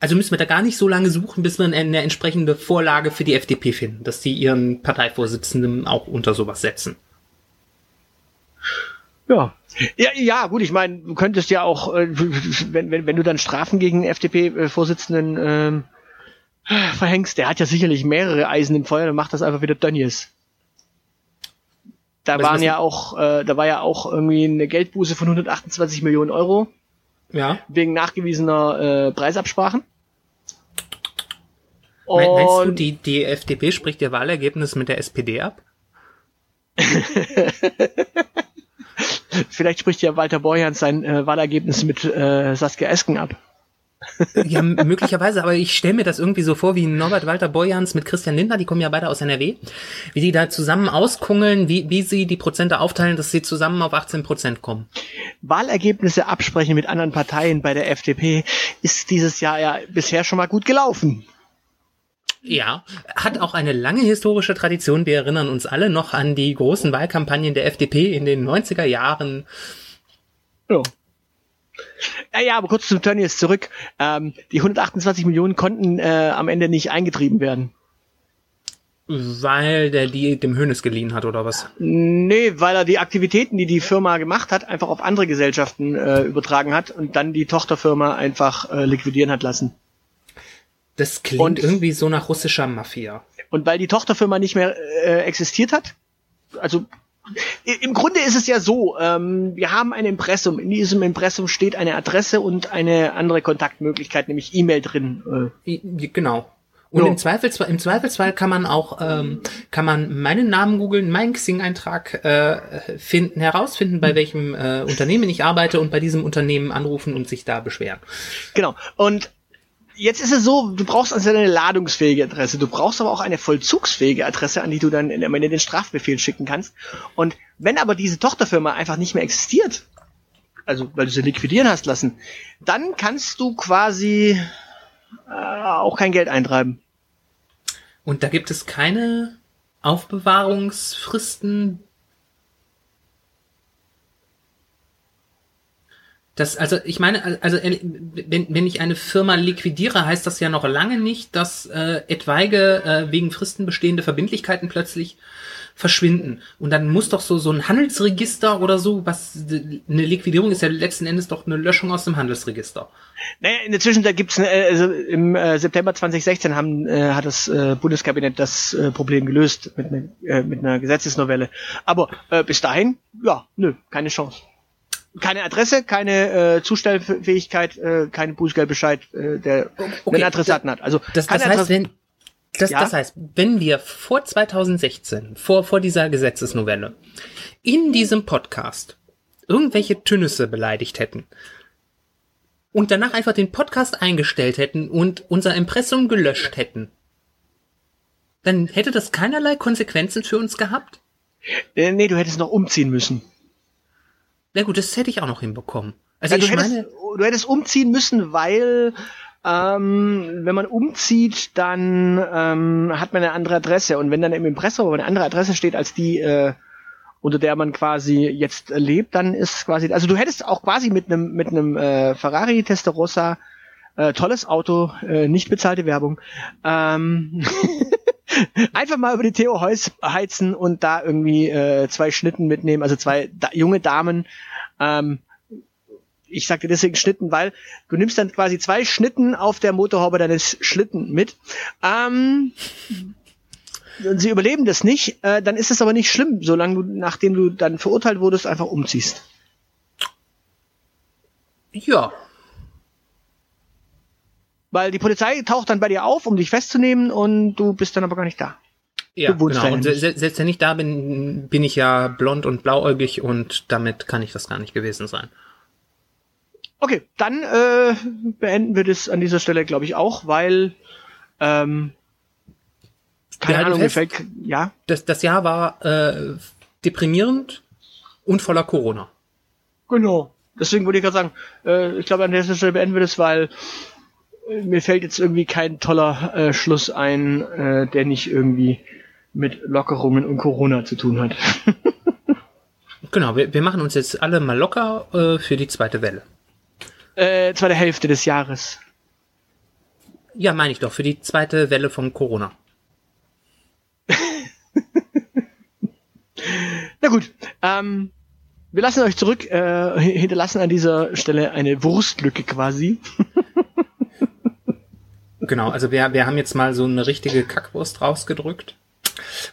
Also 0.00 0.16
müssen 0.16 0.32
wir 0.32 0.38
da 0.38 0.44
gar 0.44 0.62
nicht 0.62 0.76
so 0.76 0.88
lange 0.88 1.08
suchen, 1.08 1.42
bis 1.42 1.58
wir 1.58 1.64
eine 1.64 2.02
entsprechende 2.02 2.56
Vorlage 2.56 3.10
für 3.10 3.24
die 3.24 3.34
FDP 3.34 3.72
finden, 3.72 4.04
dass 4.04 4.20
die 4.20 4.34
ihren 4.34 4.82
Parteivorsitzenden 4.82 5.86
auch 5.86 6.06
unter 6.06 6.34
sowas 6.34 6.60
setzen. 6.60 6.96
Ja. 9.28 9.54
Ja, 9.96 10.10
ja, 10.14 10.46
gut, 10.46 10.62
ich 10.62 10.70
meine, 10.70 10.98
du 10.98 11.14
könntest 11.14 11.50
ja 11.50 11.62
auch, 11.62 11.94
äh, 11.94 12.06
wenn, 12.72 12.90
wenn, 12.90 13.06
wenn 13.06 13.16
du 13.16 13.22
dann 13.22 13.38
Strafen 13.38 13.78
gegen 13.78 14.02
den 14.02 14.10
FDP-Vorsitzenden 14.10 15.38
ähm, 15.40 15.84
verhängst, 16.64 17.38
der 17.38 17.48
hat 17.48 17.60
ja 17.60 17.66
sicherlich 17.66 18.04
mehrere 18.04 18.48
Eisen 18.48 18.74
im 18.76 18.84
Feuer, 18.84 19.06
dann 19.06 19.14
macht 19.14 19.32
das 19.32 19.42
einfach 19.42 19.62
wieder 19.62 19.74
Dönnies. 19.74 20.30
Da 22.24 22.40
waren 22.40 22.62
ja 22.62 22.78
auch, 22.78 23.18
äh, 23.18 23.44
da 23.44 23.56
war 23.58 23.66
ja 23.66 23.80
auch 23.80 24.10
irgendwie 24.10 24.44
eine 24.44 24.66
Geldbuße 24.66 25.14
von 25.14 25.28
128 25.28 26.02
Millionen 26.02 26.30
Euro. 26.30 26.68
Ja. 27.30 27.58
Wegen 27.68 27.92
nachgewiesener 27.92 29.08
äh, 29.08 29.12
Preisabsprachen. 29.12 29.82
Und 32.06 32.24
Meinst 32.24 32.64
du, 32.64 32.70
die, 32.72 32.92
die 32.92 33.24
FDP 33.24 33.72
spricht 33.72 34.00
ihr 34.02 34.12
Wahlergebnis 34.12 34.74
mit 34.74 34.88
der 34.88 34.98
SPD 34.98 35.40
ab? 35.40 35.60
Vielleicht 39.50 39.80
spricht 39.80 40.02
ja 40.02 40.16
Walter 40.16 40.38
Borjans 40.38 40.78
sein 40.78 41.04
äh, 41.04 41.26
Wahlergebnis 41.26 41.84
mit 41.84 42.04
äh, 42.04 42.54
Saskia 42.54 42.88
Esken 42.88 43.18
ab. 43.18 43.36
Ja, 44.44 44.62
möglicherweise, 44.62 45.42
aber 45.42 45.54
ich 45.54 45.76
stelle 45.76 45.94
mir 45.94 46.04
das 46.04 46.18
irgendwie 46.18 46.42
so 46.42 46.54
vor, 46.54 46.74
wie 46.74 46.86
Norbert 46.86 47.26
Walter 47.26 47.48
Borjans 47.48 47.94
mit 47.94 48.04
Christian 48.04 48.36
Lindner, 48.36 48.56
die 48.56 48.64
kommen 48.64 48.80
ja 48.80 48.88
beide 48.88 49.08
aus 49.08 49.20
NRW, 49.20 49.56
wie 50.12 50.20
die 50.20 50.32
da 50.32 50.48
zusammen 50.48 50.88
auskungeln, 50.88 51.68
wie, 51.68 51.88
wie 51.90 52.02
sie 52.02 52.26
die 52.26 52.36
Prozente 52.36 52.80
aufteilen, 52.80 53.16
dass 53.16 53.30
sie 53.30 53.42
zusammen 53.42 53.82
auf 53.82 53.94
18 53.94 54.22
Prozent 54.22 54.62
kommen. 54.62 54.88
Wahlergebnisse 55.42 56.26
absprechen 56.26 56.74
mit 56.74 56.88
anderen 56.88 57.12
Parteien 57.12 57.62
bei 57.62 57.74
der 57.74 57.90
FDP 57.90 58.44
ist 58.82 59.10
dieses 59.10 59.40
Jahr 59.40 59.60
ja 59.60 59.78
bisher 59.88 60.24
schon 60.24 60.38
mal 60.38 60.46
gut 60.46 60.64
gelaufen. 60.64 61.24
Ja, 62.46 62.84
hat 63.16 63.38
auch 63.38 63.54
eine 63.54 63.72
lange 63.72 64.02
historische 64.02 64.52
Tradition. 64.52 65.06
Wir 65.06 65.16
erinnern 65.16 65.48
uns 65.48 65.64
alle 65.64 65.88
noch 65.88 66.12
an 66.12 66.34
die 66.34 66.52
großen 66.52 66.92
Wahlkampagnen 66.92 67.54
der 67.54 67.64
FDP 67.64 68.14
in 68.14 68.26
den 68.26 68.46
90er 68.46 68.84
Jahren. 68.84 69.46
Ja. 70.68 70.82
Ja, 72.32 72.40
ja, 72.40 72.56
aber 72.58 72.68
kurz 72.68 72.88
zum 72.88 73.02
Tönnies 73.02 73.36
zurück. 73.36 73.68
Ähm, 73.98 74.34
die 74.52 74.58
128 74.58 75.26
Millionen 75.26 75.56
konnten 75.56 75.98
äh, 75.98 76.32
am 76.34 76.48
Ende 76.48 76.68
nicht 76.68 76.90
eingetrieben 76.90 77.40
werden. 77.40 77.72
Weil 79.06 79.90
der 79.90 80.06
die 80.06 80.40
dem 80.40 80.56
Hönes 80.56 80.82
geliehen 80.82 81.12
hat, 81.12 81.26
oder 81.26 81.44
was? 81.44 81.68
Nee, 81.78 82.54
weil 82.56 82.74
er 82.74 82.84
die 82.86 82.98
Aktivitäten, 82.98 83.58
die 83.58 83.66
die 83.66 83.80
Firma 83.80 84.16
gemacht 84.16 84.50
hat, 84.50 84.66
einfach 84.66 84.88
auf 84.88 85.02
andere 85.02 85.26
Gesellschaften 85.26 85.94
äh, 85.94 86.22
übertragen 86.22 86.72
hat 86.72 86.90
und 86.90 87.14
dann 87.14 87.34
die 87.34 87.44
Tochterfirma 87.44 88.14
einfach 88.14 88.70
äh, 88.70 88.86
liquidieren 88.86 89.30
hat 89.30 89.42
lassen. 89.42 89.74
Das 90.96 91.22
klingt 91.22 91.42
und, 91.42 91.58
irgendwie 91.58 91.92
so 91.92 92.08
nach 92.08 92.30
russischer 92.30 92.66
Mafia. 92.66 93.22
Und 93.50 93.66
weil 93.66 93.78
die 93.78 93.88
Tochterfirma 93.88 94.38
nicht 94.38 94.54
mehr 94.54 94.74
äh, 95.04 95.22
existiert 95.24 95.72
hat, 95.72 95.94
also 96.58 96.86
im 97.80 97.94
Grunde 97.94 98.20
ist 98.20 98.36
es 98.36 98.46
ja 98.46 98.60
so, 98.60 98.98
ähm, 98.98 99.56
wir 99.56 99.72
haben 99.72 99.92
ein 99.92 100.04
Impressum. 100.04 100.58
In 100.58 100.70
diesem 100.70 101.02
Impressum 101.02 101.48
steht 101.48 101.76
eine 101.76 101.94
Adresse 101.94 102.40
und 102.40 102.72
eine 102.72 103.14
andere 103.14 103.40
Kontaktmöglichkeit, 103.40 104.28
nämlich 104.28 104.54
E-Mail 104.54 104.80
drin. 104.82 105.50
Äh. 105.64 105.78
Genau. 106.12 106.50
Und 106.94 107.02
ja. 107.02 107.08
im 107.08 107.18
Zweifelsfall, 107.18 107.68
im 107.70 107.80
Zweifelsfall 107.80 108.32
kann 108.32 108.50
man 108.50 108.66
auch, 108.66 108.98
ähm, 109.00 109.40
kann 109.72 109.84
man 109.84 110.16
meinen 110.16 110.48
Namen 110.48 110.78
googeln, 110.78 111.10
meinen 111.10 111.32
Xing-Eintrag 111.32 112.24
äh, 112.24 112.98
finden, 112.98 113.40
herausfinden, 113.40 114.00
bei 114.00 114.14
welchem 114.14 114.54
äh, 114.54 114.82
Unternehmen 114.82 115.28
ich 115.28 115.42
arbeite 115.42 115.80
und 115.80 115.90
bei 115.90 115.98
diesem 115.98 116.22
Unternehmen 116.22 116.70
anrufen 116.70 117.14
und 117.14 117.28
sich 117.28 117.44
da 117.44 117.58
beschweren. 117.58 117.98
Genau. 118.54 118.76
Und 118.94 119.30
Jetzt 119.96 120.20
ist 120.20 120.32
es 120.32 120.42
so, 120.42 120.70
du 120.70 120.84
brauchst 120.84 121.12
also 121.12 121.30
eine 121.30 121.46
ladungsfähige 121.46 122.24
Adresse, 122.24 122.58
du 122.58 122.66
brauchst 122.66 123.00
aber 123.00 123.12
auch 123.12 123.20
eine 123.20 123.38
vollzugsfähige 123.38 124.26
Adresse, 124.26 124.62
an 124.62 124.70
die 124.70 124.80
du 124.80 124.90
dann 124.90 125.10
am 125.10 125.34
Ende 125.34 125.48
den 125.48 125.60
Strafbefehl 125.60 126.18
schicken 126.18 126.44
kannst. 126.44 126.74
Und 127.14 127.36
wenn 127.58 127.78
aber 127.78 127.94
diese 127.94 128.18
Tochterfirma 128.18 128.72
einfach 128.72 128.96
nicht 128.96 129.14
mehr 129.14 129.22
existiert, 129.22 129.86
also 130.66 130.90
weil 130.94 131.06
du 131.06 131.12
sie 131.12 131.22
liquidieren 131.22 131.68
hast 131.68 131.86
lassen, 131.86 132.18
dann 132.60 132.96
kannst 132.96 133.38
du 133.38 133.54
quasi 133.54 134.40
äh, 135.28 135.32
auch 135.32 135.96
kein 135.96 136.12
Geld 136.12 136.28
eintreiben. 136.28 136.82
Und 138.04 138.22
da 138.22 138.28
gibt 138.28 138.50
es 138.50 138.66
keine 138.66 139.38
Aufbewahrungsfristen, 139.80 141.82
Das, 146.34 146.56
also 146.56 146.78
ich 146.84 146.98
meine, 146.98 147.38
also 147.42 147.56
äh, 147.58 147.78
wenn, 147.82 148.46
wenn 148.48 148.66
ich 148.66 148.80
eine 148.80 148.96
Firma 148.96 149.36
liquidiere, 149.36 150.04
heißt 150.04 150.26
das 150.26 150.40
ja 150.40 150.48
noch 150.48 150.64
lange 150.64 150.98
nicht, 150.98 151.36
dass 151.36 151.66
äh, 151.66 152.02
etwaige 152.08 152.82
äh, 152.84 153.12
wegen 153.12 153.30
Fristen 153.30 153.66
bestehende 153.66 154.02
Verbindlichkeiten 154.02 154.68
plötzlich 154.68 155.16
verschwinden. 155.76 156.40
Und 156.58 156.70
dann 156.70 156.88
muss 156.88 157.08
doch 157.08 157.20
so 157.20 157.38
so 157.38 157.50
ein 157.50 157.68
Handelsregister 157.68 158.60
oder 158.60 158.78
so, 158.78 159.06
was 159.06 159.44
eine 159.48 160.02
Liquidierung 160.02 160.50
ist 160.50 160.62
ja 160.62 160.68
letzten 160.68 161.06
Endes 161.06 161.28
doch 161.28 161.46
eine 161.46 161.56
Löschung 161.56 161.90
aus 161.92 162.04
dem 162.04 162.16
Handelsregister. 162.16 162.88
Naja, 163.40 163.56
in 163.64 163.72
der 163.72 163.80
Zwischenzeit 163.80 164.16
gibt's 164.16 164.38
eine, 164.38 164.48
also 164.48 164.92
im 164.92 165.34
äh, 165.34 165.58
September 165.58 165.94
2016 165.94 166.54
haben, 166.54 166.86
äh, 166.86 167.12
hat 167.12 167.26
das 167.26 167.48
äh, 167.48 167.76
Bundeskabinett 167.80 168.38
das 168.38 168.74
äh, 168.74 168.90
Problem 168.92 169.26
gelöst 169.26 169.72
mit, 169.76 169.90
ne, 169.90 170.12
äh, 170.26 170.42
mit 170.42 170.60
einer 170.60 170.78
Gesetzesnovelle. 170.78 171.50
Aber 171.84 172.08
äh, 172.30 172.44
bis 172.44 172.60
dahin, 172.60 172.96
ja, 173.24 173.46
nö, 173.56 173.74
keine 173.90 174.08
Chance 174.08 174.42
keine 175.20 175.44
Adresse, 175.44 175.84
keine 175.84 176.56
äh, 176.56 176.62
Zustellfähigkeit, 176.62 177.76
äh, 177.78 178.08
keine 178.10 178.34
Bußgeldbescheid, 178.34 179.00
äh, 179.14 179.38
der 179.38 179.70
okay. 179.76 180.16
einen 180.16 180.24
Adressaten 180.24 180.70
hat. 180.70 180.80
Also 180.80 181.00
das, 181.12 181.26
das 181.26 181.46
heißt, 181.46 181.68
wenn 181.68 181.88
das, 182.58 182.70
ja? 182.70 182.80
das 182.80 182.92
heißt, 182.92 183.14
wenn 183.34 183.60
wir 183.60 183.78
vor 183.78 184.24
2016, 184.24 185.36
vor 185.36 185.64
vor 185.64 185.80
dieser 185.80 186.08
Gesetzesnovelle, 186.08 186.94
in 187.62 187.92
diesem 187.92 188.26
Podcast 188.26 188.96
irgendwelche 189.48 190.02
Tünnisse 190.02 190.46
beleidigt 190.46 190.98
hätten 190.98 191.26
und 192.72 192.90
danach 192.90 193.12
einfach 193.12 193.32
den 193.32 193.52
Podcast 193.52 194.02
eingestellt 194.02 194.58
hätten 194.58 194.88
und 194.88 195.24
unser 195.28 195.54
Impressum 195.54 196.08
gelöscht 196.08 196.56
hätten, 196.56 196.90
dann 198.42 198.66
hätte 198.66 198.90
das 198.90 199.12
keinerlei 199.12 199.56
Konsequenzen 199.56 200.22
für 200.22 200.38
uns 200.38 200.56
gehabt? 200.56 201.00
Äh, 201.74 201.92
nee, 201.92 202.08
du 202.08 202.16
hättest 202.16 202.38
noch 202.38 202.50
umziehen 202.50 202.90
müssen. 202.90 203.22
Na 204.54 204.62
gut, 204.62 204.78
das 204.78 204.96
hätte 204.96 205.10
ich 205.10 205.20
auch 205.20 205.26
noch 205.26 205.40
hinbekommen. 205.40 205.94
Also 206.20 206.36
ja, 206.36 206.40
du, 206.40 206.46
hättest, 206.46 206.70
meine, 206.70 206.86
du 207.18 207.24
hättest 207.24 207.44
umziehen 207.44 207.90
müssen, 207.90 208.32
weil 208.32 208.94
ähm, 209.44 210.40
wenn 210.44 210.54
man 210.54 210.66
umzieht, 210.66 211.50
dann 211.58 212.18
ähm, 212.32 212.92
hat 212.94 213.12
man 213.12 213.22
eine 213.22 213.32
andere 213.32 213.56
Adresse. 213.56 213.98
Und 213.98 214.10
wenn 214.10 214.22
dann 214.22 214.32
im 214.32 214.46
Impressum 214.46 214.92
eine 214.92 215.04
andere 215.04 215.24
Adresse 215.24 215.54
steht 215.54 215.76
als 215.76 215.92
die, 215.92 216.18
äh, 216.18 216.54
unter 217.20 217.38
der 217.38 217.56
man 217.56 217.72
quasi 217.72 218.26
jetzt 218.26 218.70
lebt, 218.70 219.14
dann 219.14 219.34
ist 219.34 219.66
quasi, 219.66 219.92
also 219.92 220.06
du 220.06 220.16
hättest 220.16 220.44
auch 220.44 220.62
quasi 220.62 220.90
mit 220.90 221.06
einem 221.06 221.32
mit 221.32 221.48
einem 221.48 221.76
äh, 221.76 222.14
Ferrari 222.14 222.62
Testarossa 222.62 223.38
äh, 223.96 224.12
tolles 224.12 224.46
Auto, 224.46 224.92
äh, 225.06 225.28
nicht 225.28 225.50
bezahlte 225.50 225.86
Werbung. 225.86 226.20
Ähm, 226.64 227.42
einfach 228.72 228.96
mal 228.96 229.14
über 229.14 229.22
die 229.22 229.32
Theo 229.32 229.60
Heus 229.60 229.92
heizen 230.02 230.54
und 230.54 230.82
da 230.82 231.02
irgendwie 231.02 231.48
äh, 231.48 231.88
zwei 231.88 232.10
Schnitten 232.10 232.46
mitnehmen, 232.46 232.82
also 232.82 232.96
zwei 232.96 233.30
da 233.38 233.50
junge 233.52 233.80
Damen. 233.80 234.26
Ähm, 234.80 235.18
ich 236.26 236.46
sagte 236.46 236.68
deswegen 236.68 236.96
Schnitten, 236.96 237.30
weil 237.30 237.52
du 237.88 237.96
nimmst 237.96 238.18
dann 238.18 238.32
quasi 238.32 238.58
zwei 238.58 238.84
Schnitten 238.84 239.34
auf 239.34 239.60
der 239.60 239.72
Motorhaube 239.72 240.18
deines 240.18 240.56
Schlitten 240.60 241.12
mit. 241.12 241.36
Ähm, 241.82 242.52
sie 244.16 244.30
überleben 244.30 244.64
das 244.64 244.84
nicht, 244.84 245.22
äh, 245.22 245.42
dann 245.42 245.56
ist 245.56 245.70
es 245.70 245.80
aber 245.80 245.92
nicht 245.92 246.10
schlimm, 246.10 246.42
solange 246.42 246.74
du, 246.74 246.82
nachdem 246.82 247.34
du 247.34 247.50
dann 247.50 247.78
verurteilt 247.78 248.20
wurdest, 248.20 248.46
einfach 248.46 248.66
umziehst. 248.66 249.22
Ja, 251.72 252.12
Weil 254.74 254.90
die 254.90 254.98
Polizei 254.98 255.40
taucht 255.42 255.70
dann 255.70 255.78
bei 255.78 255.86
dir 255.88 256.04
auf, 256.04 256.26
um 256.26 256.34
dich 256.34 256.50
festzunehmen 256.50 257.12
und 257.12 257.54
du 257.54 257.74
bist 257.74 257.96
dann 257.96 258.02
aber 258.02 258.16
gar 258.16 258.24
nicht 258.24 258.40
da. 258.40 258.58
Ja, 259.14 259.30
genau. 259.30 259.72
Und 259.72 259.84
selbst 259.84 260.40
wenn 260.40 260.48
ich 260.48 260.58
da 260.58 260.74
bin, 260.74 261.46
bin 261.48 261.62
ich 261.62 261.76
ja 261.76 262.08
blond 262.08 262.44
und 262.44 262.64
blauäugig 262.64 263.22
und 263.22 263.66
damit 263.70 264.08
kann 264.08 264.22
ich 264.22 264.32
das 264.32 264.48
gar 264.48 264.58
nicht 264.58 264.74
gewesen 264.74 265.06
sein. 265.06 265.28
Okay, 266.80 267.02
dann 267.18 267.44
äh, 267.44 267.94
beenden 268.40 268.74
wir 268.74 268.82
das 268.82 269.08
an 269.08 269.20
dieser 269.20 269.38
Stelle, 269.38 269.64
glaube 269.64 269.84
ich, 269.84 269.94
auch, 269.94 270.26
weil 270.26 270.74
ähm, 271.38 271.92
keine 273.38 273.58
Wir 273.60 273.66
Ahnung, 273.66 273.78
fest- 273.78 273.94
fällt 273.94 274.12
ja. 274.44 274.72
Das, 274.88 275.04
das 275.04 275.22
Jahr 275.22 275.44
war 275.44 275.84
äh, 275.86 276.34
deprimierend 276.84 277.62
und 278.24 278.42
voller 278.42 278.64
Corona. 278.64 279.08
Genau. 279.88 280.34
Deswegen 280.58 280.84
würde 280.84 280.98
ich 280.98 281.04
gerade 281.04 281.14
sagen, 281.14 281.30
äh, 281.64 281.96
ich 282.00 282.06
glaube, 282.06 282.24
an 282.24 282.32
dieser 282.32 282.56
Stelle 282.56 282.72
beenden 282.72 282.94
wir 282.94 283.00
das, 283.00 283.20
weil 283.20 283.50
mir 284.64 284.82
fällt 284.82 285.02
jetzt 285.02 285.18
irgendwie 285.18 285.44
kein 285.46 285.80
toller 285.80 286.32
äh, 286.34 286.52
Schluss 286.52 286.90
ein, 286.90 287.42
äh, 287.42 287.86
der 287.86 288.04
nicht 288.04 288.30
irgendwie 288.30 288.80
mit 289.32 289.60
Lockerungen 289.62 290.24
und 290.24 290.36
Corona 290.36 290.84
zu 290.84 290.96
tun 290.96 291.20
hat. 291.20 291.36
Genau, 293.10 293.36
wir, 293.36 293.54
wir 293.54 293.62
machen 293.62 293.80
uns 293.80 293.94
jetzt 293.94 294.20
alle 294.22 294.40
mal 294.40 294.58
locker 294.58 295.06
äh, 295.12 295.38
für 295.38 295.56
die 295.56 295.68
zweite 295.68 296.02
Welle. 296.02 296.22
äh, 297.14 297.54
zweite 297.54 297.74
Hälfte 297.74 298.08
des 298.08 298.24
Jahres. 298.24 298.80
Ja, 300.34 300.52
meine 300.52 300.72
ich 300.72 300.80
doch, 300.80 300.90
für 300.90 301.04
die 301.04 301.20
zweite 301.20 301.70
Welle 301.70 301.90
von 301.90 302.12
Corona. 302.12 302.50
Na 307.00 307.08
gut, 307.08 307.32
ähm, 307.62 308.10
wir 308.72 308.82
lassen 308.82 309.04
euch 309.04 309.16
zurück, 309.16 309.48
äh, 309.48 310.00
hinterlassen 310.00 310.60
an 310.60 310.68
dieser 310.68 311.14
Stelle 311.14 311.52
eine 311.52 311.84
Wurstlücke 311.84 312.42
quasi. 312.42 312.98
Genau, 315.46 315.70
also 315.70 315.90
wir, 315.90 316.12
wir 316.12 316.26
haben 316.26 316.36
jetzt 316.36 316.54
mal 316.54 316.74
so 316.74 316.84
eine 316.84 317.06
richtige 317.06 317.44
Kackwurst 317.44 318.00
rausgedrückt. 318.00 318.76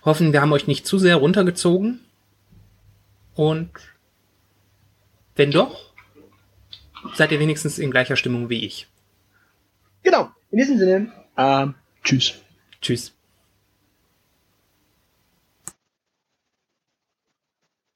Hoffen, 0.05 0.33
wir 0.33 0.41
haben 0.41 0.53
euch 0.53 0.67
nicht 0.67 0.85
zu 0.85 0.97
sehr 0.97 1.17
runtergezogen. 1.17 1.99
Und 3.35 3.71
wenn 5.35 5.51
doch, 5.51 5.93
seid 7.15 7.31
ihr 7.31 7.39
wenigstens 7.39 7.79
in 7.79 7.91
gleicher 7.91 8.15
Stimmung 8.15 8.49
wie 8.49 8.65
ich. 8.65 8.87
Genau, 10.03 10.29
in 10.51 10.57
diesem 10.57 10.77
Sinne, 10.77 11.11
ähm, 11.37 11.75
tschüss. 12.03 12.33
Tschüss. 12.81 13.13